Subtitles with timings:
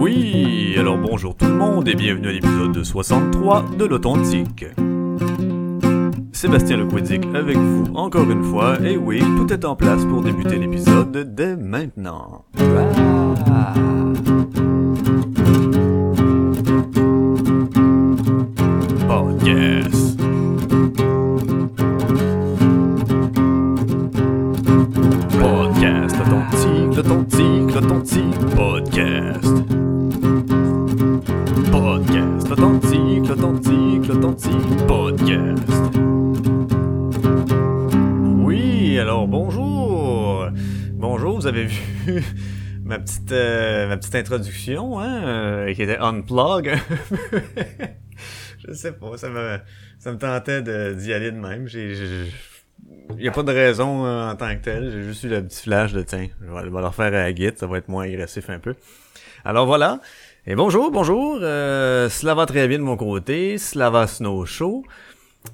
[0.00, 4.64] Oui, alors bonjour tout le monde et bienvenue à l'épisode 63 de l'Authentique.
[6.32, 10.56] Sébastien Lequidic avec vous encore une fois, et oui, tout est en place pour débuter
[10.56, 12.46] l'épisode dès maintenant.
[12.58, 13.74] Ah.
[19.06, 20.18] Podcast.
[25.38, 29.89] Podcast, l'authentique, l'authentique, l'authentique, podcast.
[31.80, 35.72] Podcast, l'authentique, l'authentique, l'authentique, podcast.
[38.44, 40.46] Oui, alors bonjour.
[40.92, 41.80] Bonjour, vous avez vu
[42.84, 46.70] ma petite euh, ma petite introduction hein, euh, qui était unplug.
[48.58, 49.58] je sais pas, ça me
[49.98, 50.60] ça me tentait
[50.94, 51.66] d'y aller de même.
[51.66, 51.94] J'ai
[53.16, 55.42] il y a pas de raison euh, en tant que tel, j'ai juste eu le
[55.42, 57.78] petit flash de tiens, je vais, je vais leur faire à la guide, ça va
[57.78, 58.74] être moins agressif un peu.
[59.44, 60.00] Alors voilà.
[60.50, 61.38] Et bonjour, bonjour.
[61.42, 63.56] Euh, cela va très bien de mon côté.
[63.56, 64.82] Cela va snow show.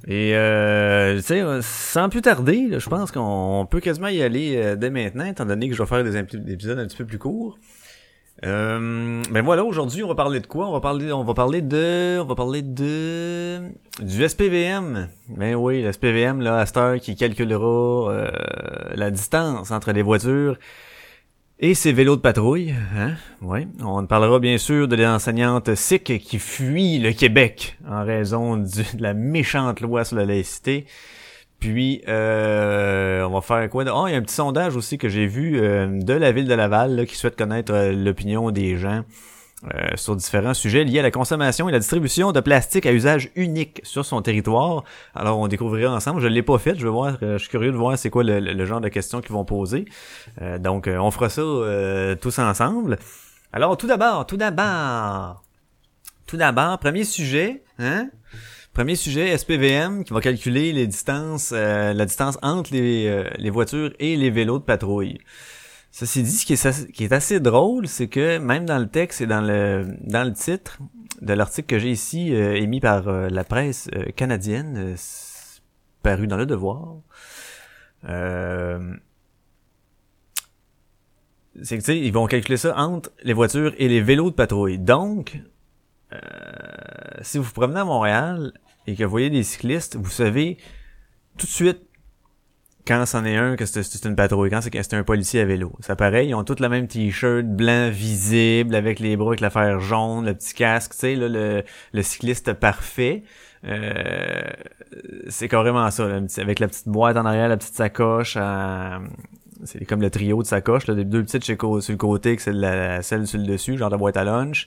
[0.09, 4.89] Et euh, tu sans plus tarder, je pense qu'on peut quasiment y aller euh, dès
[4.89, 7.59] maintenant, étant donné que je vais faire des, épisodes un petit peu plus courts.
[8.47, 10.67] Euh, ben voilà, aujourd'hui on va parler de quoi?
[10.67, 13.61] On va parler, on va parler de, on va parler de
[14.01, 15.09] du SPVM.
[15.29, 18.31] Ben oui, le SPVM là, à qui calculera euh,
[18.95, 20.57] la distance entre les voitures
[21.59, 23.15] et ces vélos de patrouille, hein?
[23.41, 23.67] Oui.
[23.83, 29.15] On parlera bien sûr de l'enseignante SIC qui fuit le Québec en raison de la
[29.15, 30.85] méchante loi sur la laïcité.
[31.59, 33.85] Puis, euh, on va faire quoi?
[33.91, 36.47] Oh, il y a un petit sondage aussi que j'ai vu euh, de la ville
[36.47, 39.05] de Laval qui souhaite connaître euh, l'opinion des gens
[39.75, 43.31] euh, sur différents sujets liés à la consommation et la distribution de plastique à usage
[43.35, 44.85] unique sur son territoire.
[45.15, 46.21] Alors, on découvrira ensemble.
[46.21, 46.77] Je l'ai pas fait.
[46.77, 47.17] Je vais voir.
[47.23, 49.45] euh, je suis curieux de voir c'est quoi le, le- genre de questions qu'ils vont
[49.45, 49.85] poser.
[50.43, 51.43] Euh, donc, euh, on fera ça
[52.21, 52.99] tous ensemble.
[53.53, 55.43] Alors, tout d'abord, tout d'abord,
[56.27, 58.09] tout d'abord, premier sujet, hein?
[58.75, 64.17] Premier sujet, SPVM, qui va calculer les distances, la distance entre les, les voitures et
[64.17, 65.19] les vélos de patrouille.
[65.99, 68.87] Ceci dit, ce qui est, assez- qui est assez drôle, c'est que même dans le
[68.87, 70.79] texte et dans le, dans le titre
[71.23, 74.95] de l'article que j'ai ici, euh, émis par euh, la presse euh, canadienne,
[76.03, 76.97] paru dans Le Devoir,
[81.63, 84.35] c'est que, tu sais, ils vont calculer ça entre les voitures et les vélos de
[84.35, 84.79] patrouille.
[84.79, 85.41] Donc,
[87.23, 88.53] si vous vous promenez à Montréal
[88.87, 90.59] et que vous voyez des cyclistes, vous savez
[91.39, 91.86] tout de suite
[92.87, 95.73] quand c'en est un que c'est une patrouille, quand c'est un policier à vélo.
[95.81, 99.81] C'est pareil, ils ont tous le même t-shirt blanc visible avec les bras avec l'affaire
[99.81, 103.25] jaune, le petit casque, tu sais, là, le, le cycliste parfait.
[103.65, 104.43] Euh,
[105.29, 108.99] c'est carrément ça, là, avec la petite boîte en arrière, la petite sacoche, euh,
[109.65, 112.53] c'est comme le trio de sacoches, là, des deux petites sur le côté, que c'est
[113.03, 114.67] celle sur le dessus, genre de boîte à lunch.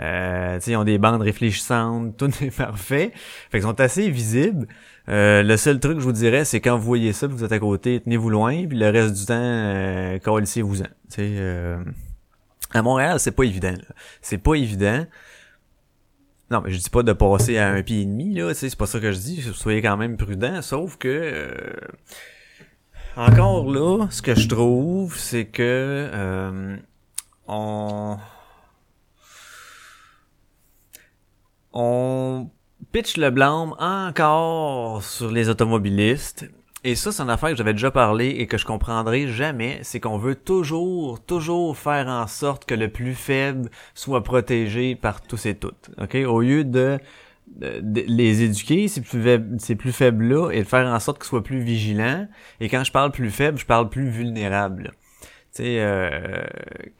[0.00, 3.12] Euh, ils ont des bandes réfléchissantes, tout est parfait.
[3.50, 4.68] Fait qu'ils sont assez visibles.
[5.08, 7.58] Euh, le seul truc je vous dirais, c'est quand vous voyez ça, vous êtes à
[7.58, 10.18] côté, tenez-vous loin, puis le reste du temps, euh,
[10.62, 10.84] vous en
[11.18, 11.82] euh,
[12.74, 13.74] à Montréal, c'est pas évident.
[14.20, 15.06] C'est pas évident.
[16.50, 18.86] Non, mais je dis pas de passer à un pied et demi, là, c'est pas
[18.86, 19.42] ça que je dis.
[19.54, 21.76] Soyez quand même prudent, sauf que euh,
[23.16, 25.62] encore là, ce que je trouve, c'est que
[26.12, 26.76] euh,
[27.46, 28.18] on
[31.72, 32.50] on
[32.92, 36.48] pitch le blâme encore sur les automobilistes.
[36.84, 39.98] Et ça, c'est une affaire que j'avais déjà parlé et que je comprendrai jamais, c'est
[39.98, 45.46] qu'on veut toujours, toujours faire en sorte que le plus faible soit protégé par tous
[45.46, 45.90] et toutes.
[46.00, 46.98] Ok, au lieu de,
[47.48, 51.00] de- de les éduquer ces plus faibles, ces plus faibles là et de faire en
[51.00, 52.28] sorte qu'ils soient plus vigilants.
[52.60, 54.92] Et quand je parle plus faible, je parle plus vulnérable.
[55.54, 56.44] Tu sais, euh,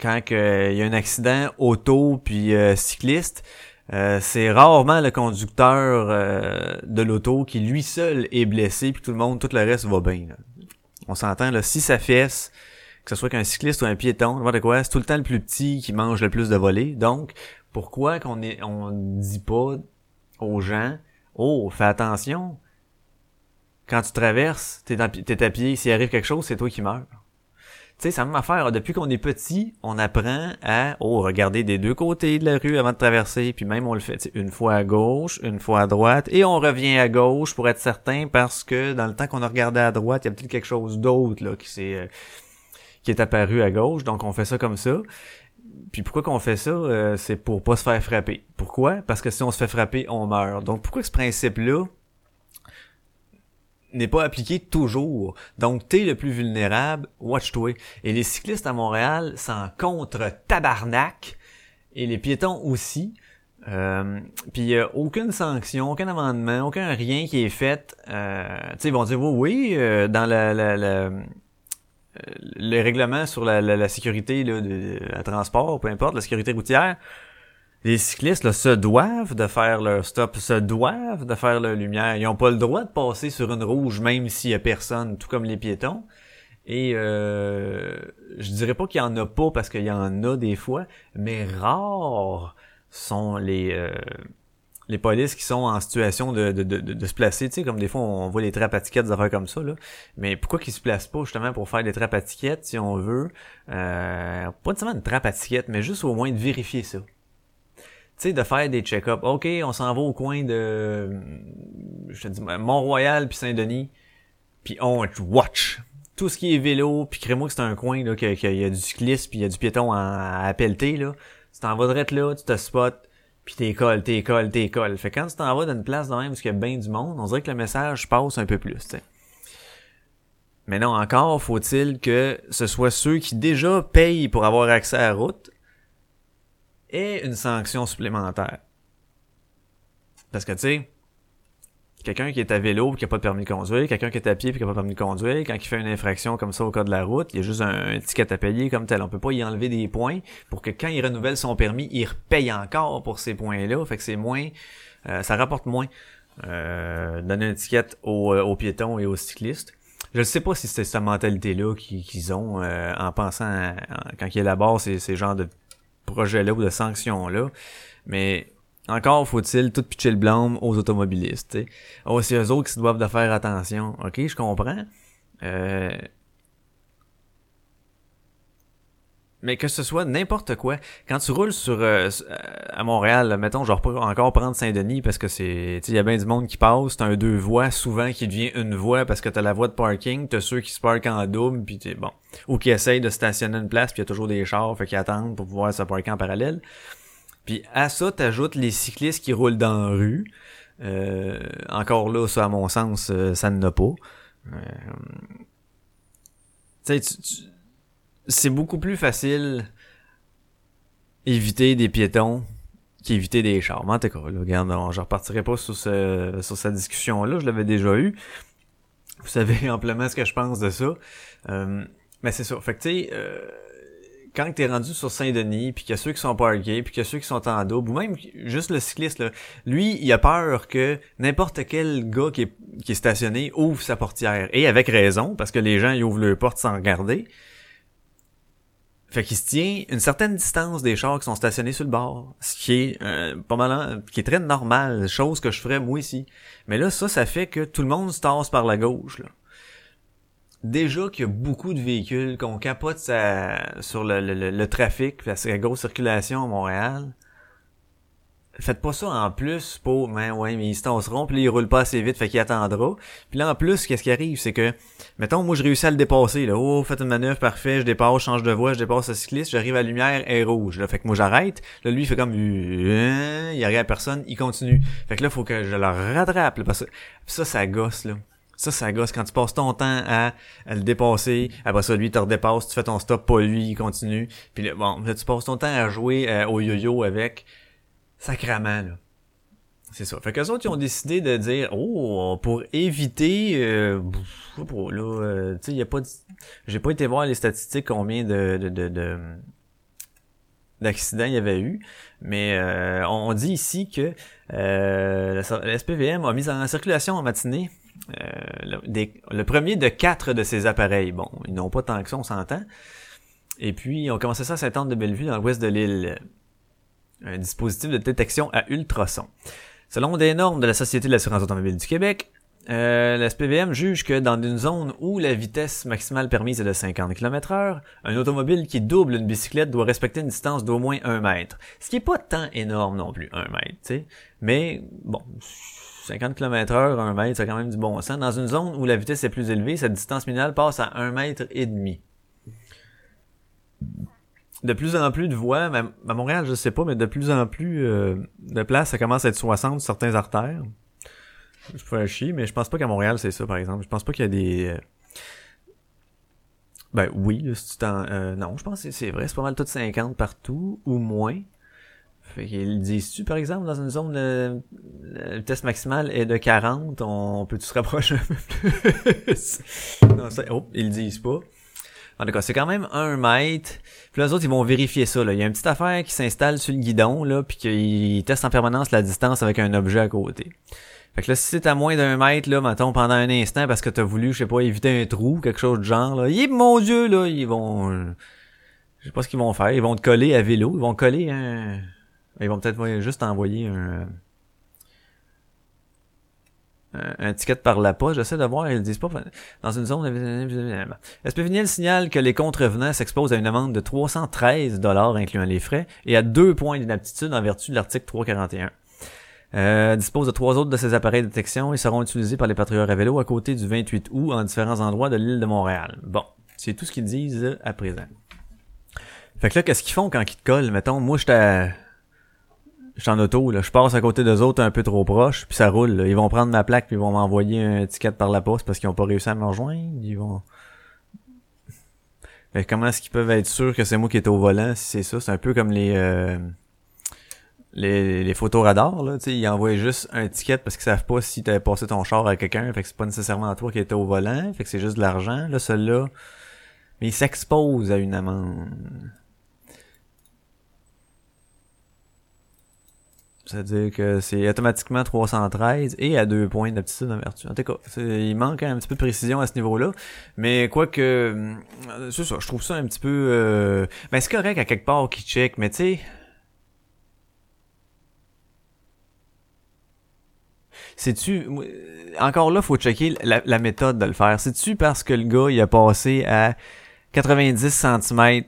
[0.00, 3.44] quand il y a un accident auto puis euh, cycliste,
[3.92, 9.12] euh, c'est rarement le conducteur euh, de l'auto qui lui seul est blessé puis tout
[9.12, 10.26] le monde, tout le reste va bien.
[11.08, 12.52] On s'entend là, si ça fesse,
[13.04, 15.22] que ce soit qu'un cycliste ou un piéton, n'importe quoi, c'est tout le temps le
[15.22, 16.94] plus petit qui mange le plus de volets.
[16.94, 17.32] Donc,
[17.72, 19.76] pourquoi qu'on est, on dit pas
[20.38, 20.98] aux gens,
[21.34, 22.58] oh, fais attention,
[23.86, 27.06] quand tu traverses, t'es, t'es à pied, s'il arrive quelque chose, c'est toi qui meurs.
[27.98, 28.70] Tu sais, c'est la même affaire.
[28.70, 32.78] Depuis qu'on est petit, on apprend à oh, regarder des deux côtés de la rue
[32.78, 33.52] avant de traverser.
[33.52, 36.28] Puis même, on le fait une fois à gauche, une fois à droite.
[36.30, 39.48] Et on revient à gauche pour être certain parce que dans le temps qu'on a
[39.48, 41.94] regardé à droite, il y a peut-être quelque chose d'autre là qui s'est...
[41.96, 42.06] euh,
[43.02, 44.04] qui est apparu à gauche.
[44.04, 44.98] Donc, on fait ça comme ça.
[45.90, 46.70] Puis pourquoi qu'on fait ça?
[46.70, 48.44] Euh, c'est pour pas se faire frapper.
[48.56, 48.96] Pourquoi?
[49.08, 50.62] Parce que si on se fait frapper, on meurt.
[50.62, 51.84] Donc, pourquoi ce principe-là
[53.92, 55.34] n'est pas appliqué toujours.
[55.58, 57.74] Donc, t'es le plus vulnérable, watch-toi.
[58.04, 61.38] Et les cyclistes à Montréal, c'est en contre tabarnak.
[61.94, 63.14] et les piétons aussi.
[63.66, 64.20] Euh,
[64.52, 67.96] puis a aucune sanction, aucun amendement, aucun rien qui est fait.
[68.08, 71.10] Euh, tu sais, ils vont dire oui, oui, euh, dans la, la, la
[72.56, 76.96] les règlements sur la, sécurité là, de, transport, peu importe, la sécurité routière,
[77.84, 82.16] les cyclistes là, se doivent de faire leur stop, se doivent de faire leur lumière.
[82.16, 85.18] Ils n'ont pas le droit de passer sur une rouge même s'il y a personne,
[85.18, 86.04] tout comme les piétons.
[86.66, 87.96] Et euh,
[88.36, 90.86] je dirais pas qu'il y en a pas parce qu'il y en a des fois,
[91.14, 92.54] mais rares
[92.90, 93.90] sont les euh,
[94.88, 97.78] les polices qui sont en situation de, de, de, de se placer, tu sais, comme
[97.78, 99.74] des fois on voit les trappes à tickets, des affaires comme ça, là.
[100.16, 102.96] Mais pourquoi qu'ils se placent pas justement pour faire des trappes à tickets, si on
[102.96, 103.28] veut,
[103.70, 106.98] euh, pas nécessairement une trappe à tickets, mais juste au moins de vérifier ça.
[108.18, 109.22] Sais, de faire des check-ups.
[109.22, 111.20] OK, on s'en va au coin de,
[112.08, 113.90] je te dis, Mont-Royal puis Saint-Denis,
[114.64, 115.80] puis on watch.
[116.16, 118.70] Tout ce qui est vélo, puis crée-moi que c'est un coin, là, qu'il y a
[118.70, 121.12] du cycliste, puis il y a du piéton à, à pelleter, là.
[121.54, 122.90] Tu t'en vas direct là, tu te spots,
[123.44, 124.98] puis t'écoles, t'écoles, t'écoles.
[124.98, 126.52] Fait que quand tu t'en vas dans une place de même où il y a
[126.52, 129.02] bien du monde, on dirait que le message passe un peu plus, t'sais.
[130.66, 135.08] Mais non, encore faut-il que ce soit ceux qui déjà payent pour avoir accès à
[135.08, 135.50] la route
[136.90, 138.58] et une sanction supplémentaire.
[140.32, 140.90] Parce que tu sais,
[142.04, 144.18] quelqu'un qui est à vélo et qui a pas de permis de conduire, quelqu'un qui
[144.18, 145.86] est à pied et qui a pas de permis de conduire, quand il fait une
[145.86, 148.38] infraction comme ça au cas de la route, il y a juste un, ticket à
[148.38, 149.02] payer comme tel.
[149.02, 150.20] On peut pas y enlever des points
[150.50, 153.84] pour que quand il renouvelle son permis, il repaye encore pour ces points-là.
[153.86, 154.48] Fait que c'est moins,
[155.08, 155.86] euh, ça rapporte moins
[156.46, 159.72] euh, donner un ticket aux, euh, aux, piétons et aux cyclistes.
[160.14, 163.74] Je ne sais pas si c'est cette mentalité-là qu'ils ont euh, en pensant
[164.18, 165.48] quand ils élaborent ces, ces genres de
[166.10, 167.48] projets-là ou de sanctions-là.
[168.06, 168.52] Mais
[168.88, 171.50] encore faut-il tout pitcher le blâme aux automobilistes.
[171.50, 171.66] T'sais.
[172.06, 173.96] Oh, c'est eux autres qui se doivent de faire attention.
[174.02, 174.84] Ok, je comprends.
[175.42, 175.90] Euh...
[179.40, 180.78] Mais que ce soit n'importe quoi.
[181.08, 182.10] Quand tu roules sur euh,
[182.70, 185.80] à Montréal, mettons, genre encore prendre Saint-Denis parce que c'est.
[185.86, 188.50] Il y a bien du monde qui passe, t'as un deux voies souvent qui devient
[188.56, 191.24] une voie parce que t'as la voie de parking, t'as ceux qui se parkent en
[191.26, 192.10] double, puis t'es bon.
[192.48, 194.98] Ou qui essayent de stationner une place, puis y a toujours des chars, fait qu'ils
[194.98, 196.60] attendent pour pouvoir se parker en parallèle.
[197.44, 200.24] Puis à ça, t'ajoutes les cyclistes qui roulent dans la rue.
[200.80, 203.94] Euh, encore là, ça, à mon sens, euh, ça ne l'a pas.
[204.52, 204.58] Euh,
[208.28, 209.66] c'est beaucoup plus facile
[211.26, 212.44] éviter des piétons
[213.04, 213.88] qu'éviter des chars.
[213.88, 217.64] En tout cas, là, regarde, je repartirai pas sur, ce, sur cette discussion-là, je l'avais
[217.64, 218.16] déjà eu.
[219.20, 220.94] Vous savez amplement ce que je pense de ça.
[221.48, 221.84] Euh,
[222.22, 222.60] mais c'est ça.
[222.60, 223.10] Fait que tu sais
[224.38, 227.00] quand t'es rendu sur Saint-Denis, puis qu'il y a ceux qui sont parkés, puis qu'il
[227.00, 228.14] y a ceux qui sont en double, ou même
[228.44, 229.30] juste le cycliste, là,
[229.66, 232.52] lui, il a peur que n'importe quel gars qui est,
[232.84, 234.48] qui est stationné ouvre sa portière.
[234.52, 237.26] Et avec raison, parce que les gens, ils ouvrent leur porte sans regarder.
[239.10, 242.36] Fait qu'il se tient une certaine distance des chars qui sont stationnés sur le bord,
[242.40, 245.98] ce qui est euh, pas mal, qui est très normal, chose que je ferais moi
[245.98, 246.26] ici.
[246.66, 249.18] Mais là, ça, ça fait que tout le monde se tasse par la gauche.
[249.18, 249.26] Là
[250.64, 256.44] déjà qu'il y a beaucoup de véhicules qu'on capote sur le, trafic, la grosse circulation
[256.44, 257.14] à Montréal.
[258.60, 261.48] Faites pas ça en plus pour, mais ouais, mais ils se tasseront, puis là, ils
[261.48, 262.96] roulent pas assez vite, fait qu'il attendra.
[263.30, 264.72] Puis là, en plus, qu'est-ce qui arrive, c'est que,
[265.18, 266.56] mettons, moi, je réussis à le dépasser, là.
[266.56, 269.76] Oh, faites une manœuvre, parfait, je dépasse, change de voie, je dépasse le cycliste, j'arrive
[269.76, 270.88] à la lumière, elle est rouge, là.
[270.88, 271.62] Fait que moi, j'arrête.
[271.84, 274.82] Là, lui, il fait comme, euh, il arrive à personne, il continue.
[275.08, 276.90] Fait que là, faut que je le rattrape, parce que
[277.26, 278.14] ça, ça gosse, là.
[278.56, 280.32] Ça, ça gosse quand tu passes ton temps à,
[280.66, 281.52] le dépasser.
[281.64, 284.28] Après ça, lui, te redépasse, tu fais ton stop, pas lui, il continue.
[284.52, 287.46] Puis là, bon, là, tu passes ton temps à jouer euh, au yo-yo avec
[288.18, 288.98] sacrament, là.
[289.90, 290.20] C'est ça.
[290.20, 294.02] Fait qu'eux autres, ils ont décidé de dire, oh, pour éviter, euh,
[294.66, 296.00] pour, là, euh, tu sais, y a pas,
[296.66, 299.18] j'ai pas été voir les statistiques combien de, de, de,
[300.80, 301.80] d'accidents il y avait eu,
[302.20, 304.12] mais euh, on dit ici que
[304.52, 307.70] euh, la, SPVM a mis en circulation en matinée
[308.20, 308.78] euh,
[309.30, 311.12] le, premier de quatre de ces appareils.
[311.12, 312.62] Bon, ils n'ont pas tant que ça, on s'entend.
[313.58, 316.18] Et puis, on commençait ça à Sainte-Anne-de-Bellevue, dans l'ouest de l'île.
[317.24, 319.28] Un dispositif de détection à ultrasons.
[319.88, 322.30] Selon des normes de la Société de l'assurance automobile du Québec,
[322.70, 326.72] euh, la SPVM juge que dans une zone où la vitesse maximale permise est de
[326.74, 330.98] 50 km heure, un automobile qui double une bicyclette doit respecter une distance d'au moins
[331.02, 331.58] 1 mètre.
[331.80, 334.06] Ce qui est pas tant énorme non plus, 1 mètre, tu sais.
[334.42, 335.22] Mais, bon,
[336.04, 338.18] 50 km heure, 1 mètre, c'est quand même du bon sens.
[338.18, 341.12] Dans une zone où la vitesse est plus élevée, cette distance minimale passe à 1
[341.12, 342.02] mètre et demi.
[344.64, 347.30] De plus en plus de voies, même à Montréal, je sais pas, mais de plus
[347.30, 350.62] en plus euh, de places, ça commence à être 60 sur certains artères.
[351.74, 353.84] Je pourrais chier, mais je pense pas qu'à Montréal c'est ça, par exemple.
[353.84, 354.66] Je pense pas qu'il y a des...
[354.68, 354.78] Euh,
[356.92, 359.66] ben oui, si tu euh, non, je pense que c'est vrai, c'est pas mal tout
[359.66, 361.38] 50 partout, ou moins.
[362.22, 364.60] Fait qu'ils disent-tu, par exemple, dans une zone de
[365.02, 369.60] le test maximal est de 40, on peut-tu se rapprocher un peu plus?
[370.16, 371.40] non, ça, oh, ils le disent pas.
[372.20, 373.70] En tout cas, c'est quand même un mètre.
[374.12, 375.22] Puis les autres, ils vont vérifier ça.
[375.22, 375.32] Là.
[375.32, 378.44] Il y a une petite affaire qui s'installe sur le guidon, là, puis qu'ils testent
[378.44, 380.50] en permanence la distance avec un objet à côté.
[381.14, 383.80] Fait que là, si c'est à moins d'un mètre, là, mettons, pendant un instant, parce
[383.80, 386.50] que t'as voulu, je sais pas, éviter un trou, quelque chose de genre, là, yip,
[386.50, 388.14] mon dieu, là, ils vont...
[389.00, 389.70] Je sais pas ce qu'ils vont faire.
[389.70, 390.72] Ils vont te coller à vélo.
[390.74, 391.80] Ils vont coller un...
[392.40, 394.08] Ils vont peut-être juste envoyer un
[396.94, 398.16] un ticket par la poste.
[398.16, 399.08] J'essaie de voir, ils disent pas
[399.62, 400.06] dans une zone.
[401.26, 405.86] SPVNL signale que les contrevenants s'exposent à une amende de 313 dollars incluant les frais
[406.06, 408.70] et à deux points d'inaptitude en vertu de l'article 341.
[409.54, 412.54] Euh, dispose de trois autres de ces appareils de détection et seront utilisés par les
[412.54, 415.98] patrouilleurs à vélo à côté du 28 août en différents endroits de l'île de Montréal.
[416.02, 416.22] Bon,
[416.58, 418.04] c'est tout ce qu'ils disent à présent.
[419.40, 420.70] Fait que là, qu'est-ce qu'ils font quand ils te collent?
[420.70, 421.72] Mettons, moi, j'étais
[422.98, 425.46] je suis en auto, là, je passe à côté des autres un peu trop proche,
[425.46, 426.04] puis ça roule.
[426.06, 428.80] Ils vont prendre ma plaque, puis ils vont m'envoyer un ticket par la poste parce
[428.80, 430.00] qu'ils ont pas réussi à me rejoindre.
[430.02, 430.42] Ils vont.
[432.54, 434.84] Mais comment est-ce qu'ils peuvent être sûrs que c'est moi qui est au volant si
[434.84, 435.20] c'est ça?
[435.20, 436.38] C'est un peu comme les euh,
[437.72, 441.44] les, les photoradars, là, tu ils envoient juste un ticket parce qu'ils savent pas si
[441.44, 444.04] t'avais passé ton char à quelqu'un, fait que c'est pas nécessairement toi qui était au
[444.04, 446.06] volant, fait que c'est juste de l'argent, là, celui-là.
[447.00, 448.70] Mais ils s'exposent à une amende.
[453.48, 457.46] C'est-à-dire que c'est automatiquement 313 et à deux points d'aptitude en vertu.
[457.48, 459.92] En tout cas, il manque un petit peu de précision à ce niveau-là.
[460.36, 461.56] Mais quoi que...
[461.88, 463.08] Euh, je trouve ça un petit peu...
[463.08, 463.86] Euh...
[464.12, 466.00] Ben c'est correct à quelque part qui check, mais tu sais...
[470.96, 471.48] C'est-tu...
[472.20, 474.38] Encore là, faut checker la, la méthode de le faire.
[474.38, 476.54] C'est-tu parce que le gars, il a passé à
[477.12, 478.42] 90 cm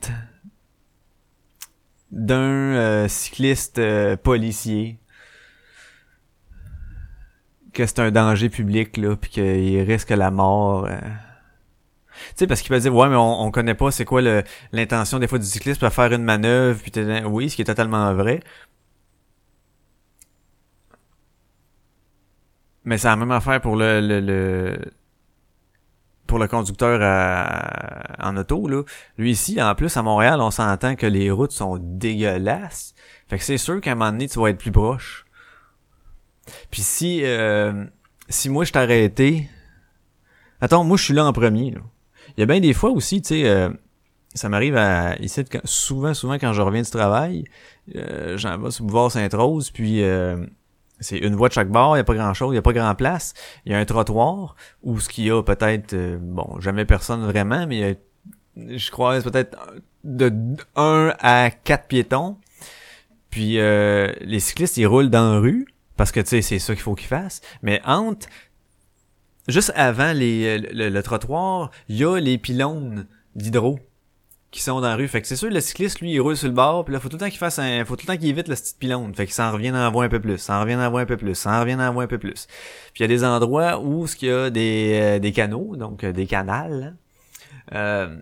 [2.11, 4.99] d'un euh, cycliste euh, policier
[7.73, 10.99] que c'est un danger public là puis qu'il risque la mort euh.
[10.99, 14.23] tu sais parce qu'il peut dire ouais mais on, on connaît pas c'est quoi
[14.73, 16.93] l'intention des fois du cycliste pour faire une manœuvre puis
[17.26, 18.40] oui ce qui est totalement vrai
[22.85, 24.93] mais c'est la même affaire pour le, le, le
[26.31, 27.01] pour le conducteur
[28.19, 28.85] en auto, là.
[29.19, 32.95] Lui ici, en plus, à Montréal, on s'entend que les routes sont dégueulasses.
[33.29, 35.27] Fait que c'est sûr qu'à un moment donné, tu vas être plus proche.
[36.71, 37.85] Puis si euh,
[38.29, 39.49] si moi je t'arrêtais.
[40.61, 41.73] Attends, moi je suis là en premier.
[41.73, 41.81] Là.
[42.37, 43.71] Il y a bien des fois aussi, tu sais, euh,
[44.35, 47.45] ça m'arrive à ici souvent, souvent quand je reviens du travail,
[47.97, 50.47] euh, j'en vais sur Boulevard Sainte-Rose, puis euh,
[51.00, 52.73] c'est une voie de chaque bord, il n'y a pas grand-chose, il n'y a pas
[52.73, 53.35] grand place.
[53.64, 57.25] Il y a un trottoir où ce qu'il y a peut-être, euh, bon, jamais personne
[57.25, 59.57] vraiment, mais il y a, je crois peut-être
[60.04, 60.33] de
[60.76, 62.37] 1 à 4 piétons.
[63.30, 65.66] Puis euh, les cyclistes, ils roulent dans la rue,
[65.97, 67.40] parce que tu sais, c'est ça qu'il faut qu'ils fassent.
[67.62, 68.28] Mais entre,
[69.49, 73.78] juste avant les, le trottoir, il y a les pylônes d'hydro
[74.50, 75.07] qui sont dans la rue.
[75.07, 77.09] Fait que c'est sûr, le cycliste, lui, il roule sur le bord, puis là, faut
[77.09, 79.14] tout le temps qu'il fasse un, faut tout le temps qu'il évite le petit pylône.
[79.14, 81.16] Fait qu'il s'en revient en voir un peu plus, s'en revient en voir un peu
[81.16, 82.47] plus, s'en revient en voir un peu plus.
[82.92, 85.76] Puis il y a des endroits où ce qu'il y a des, euh, des canaux,
[85.76, 86.97] donc euh, des canals,
[87.73, 88.16] euh,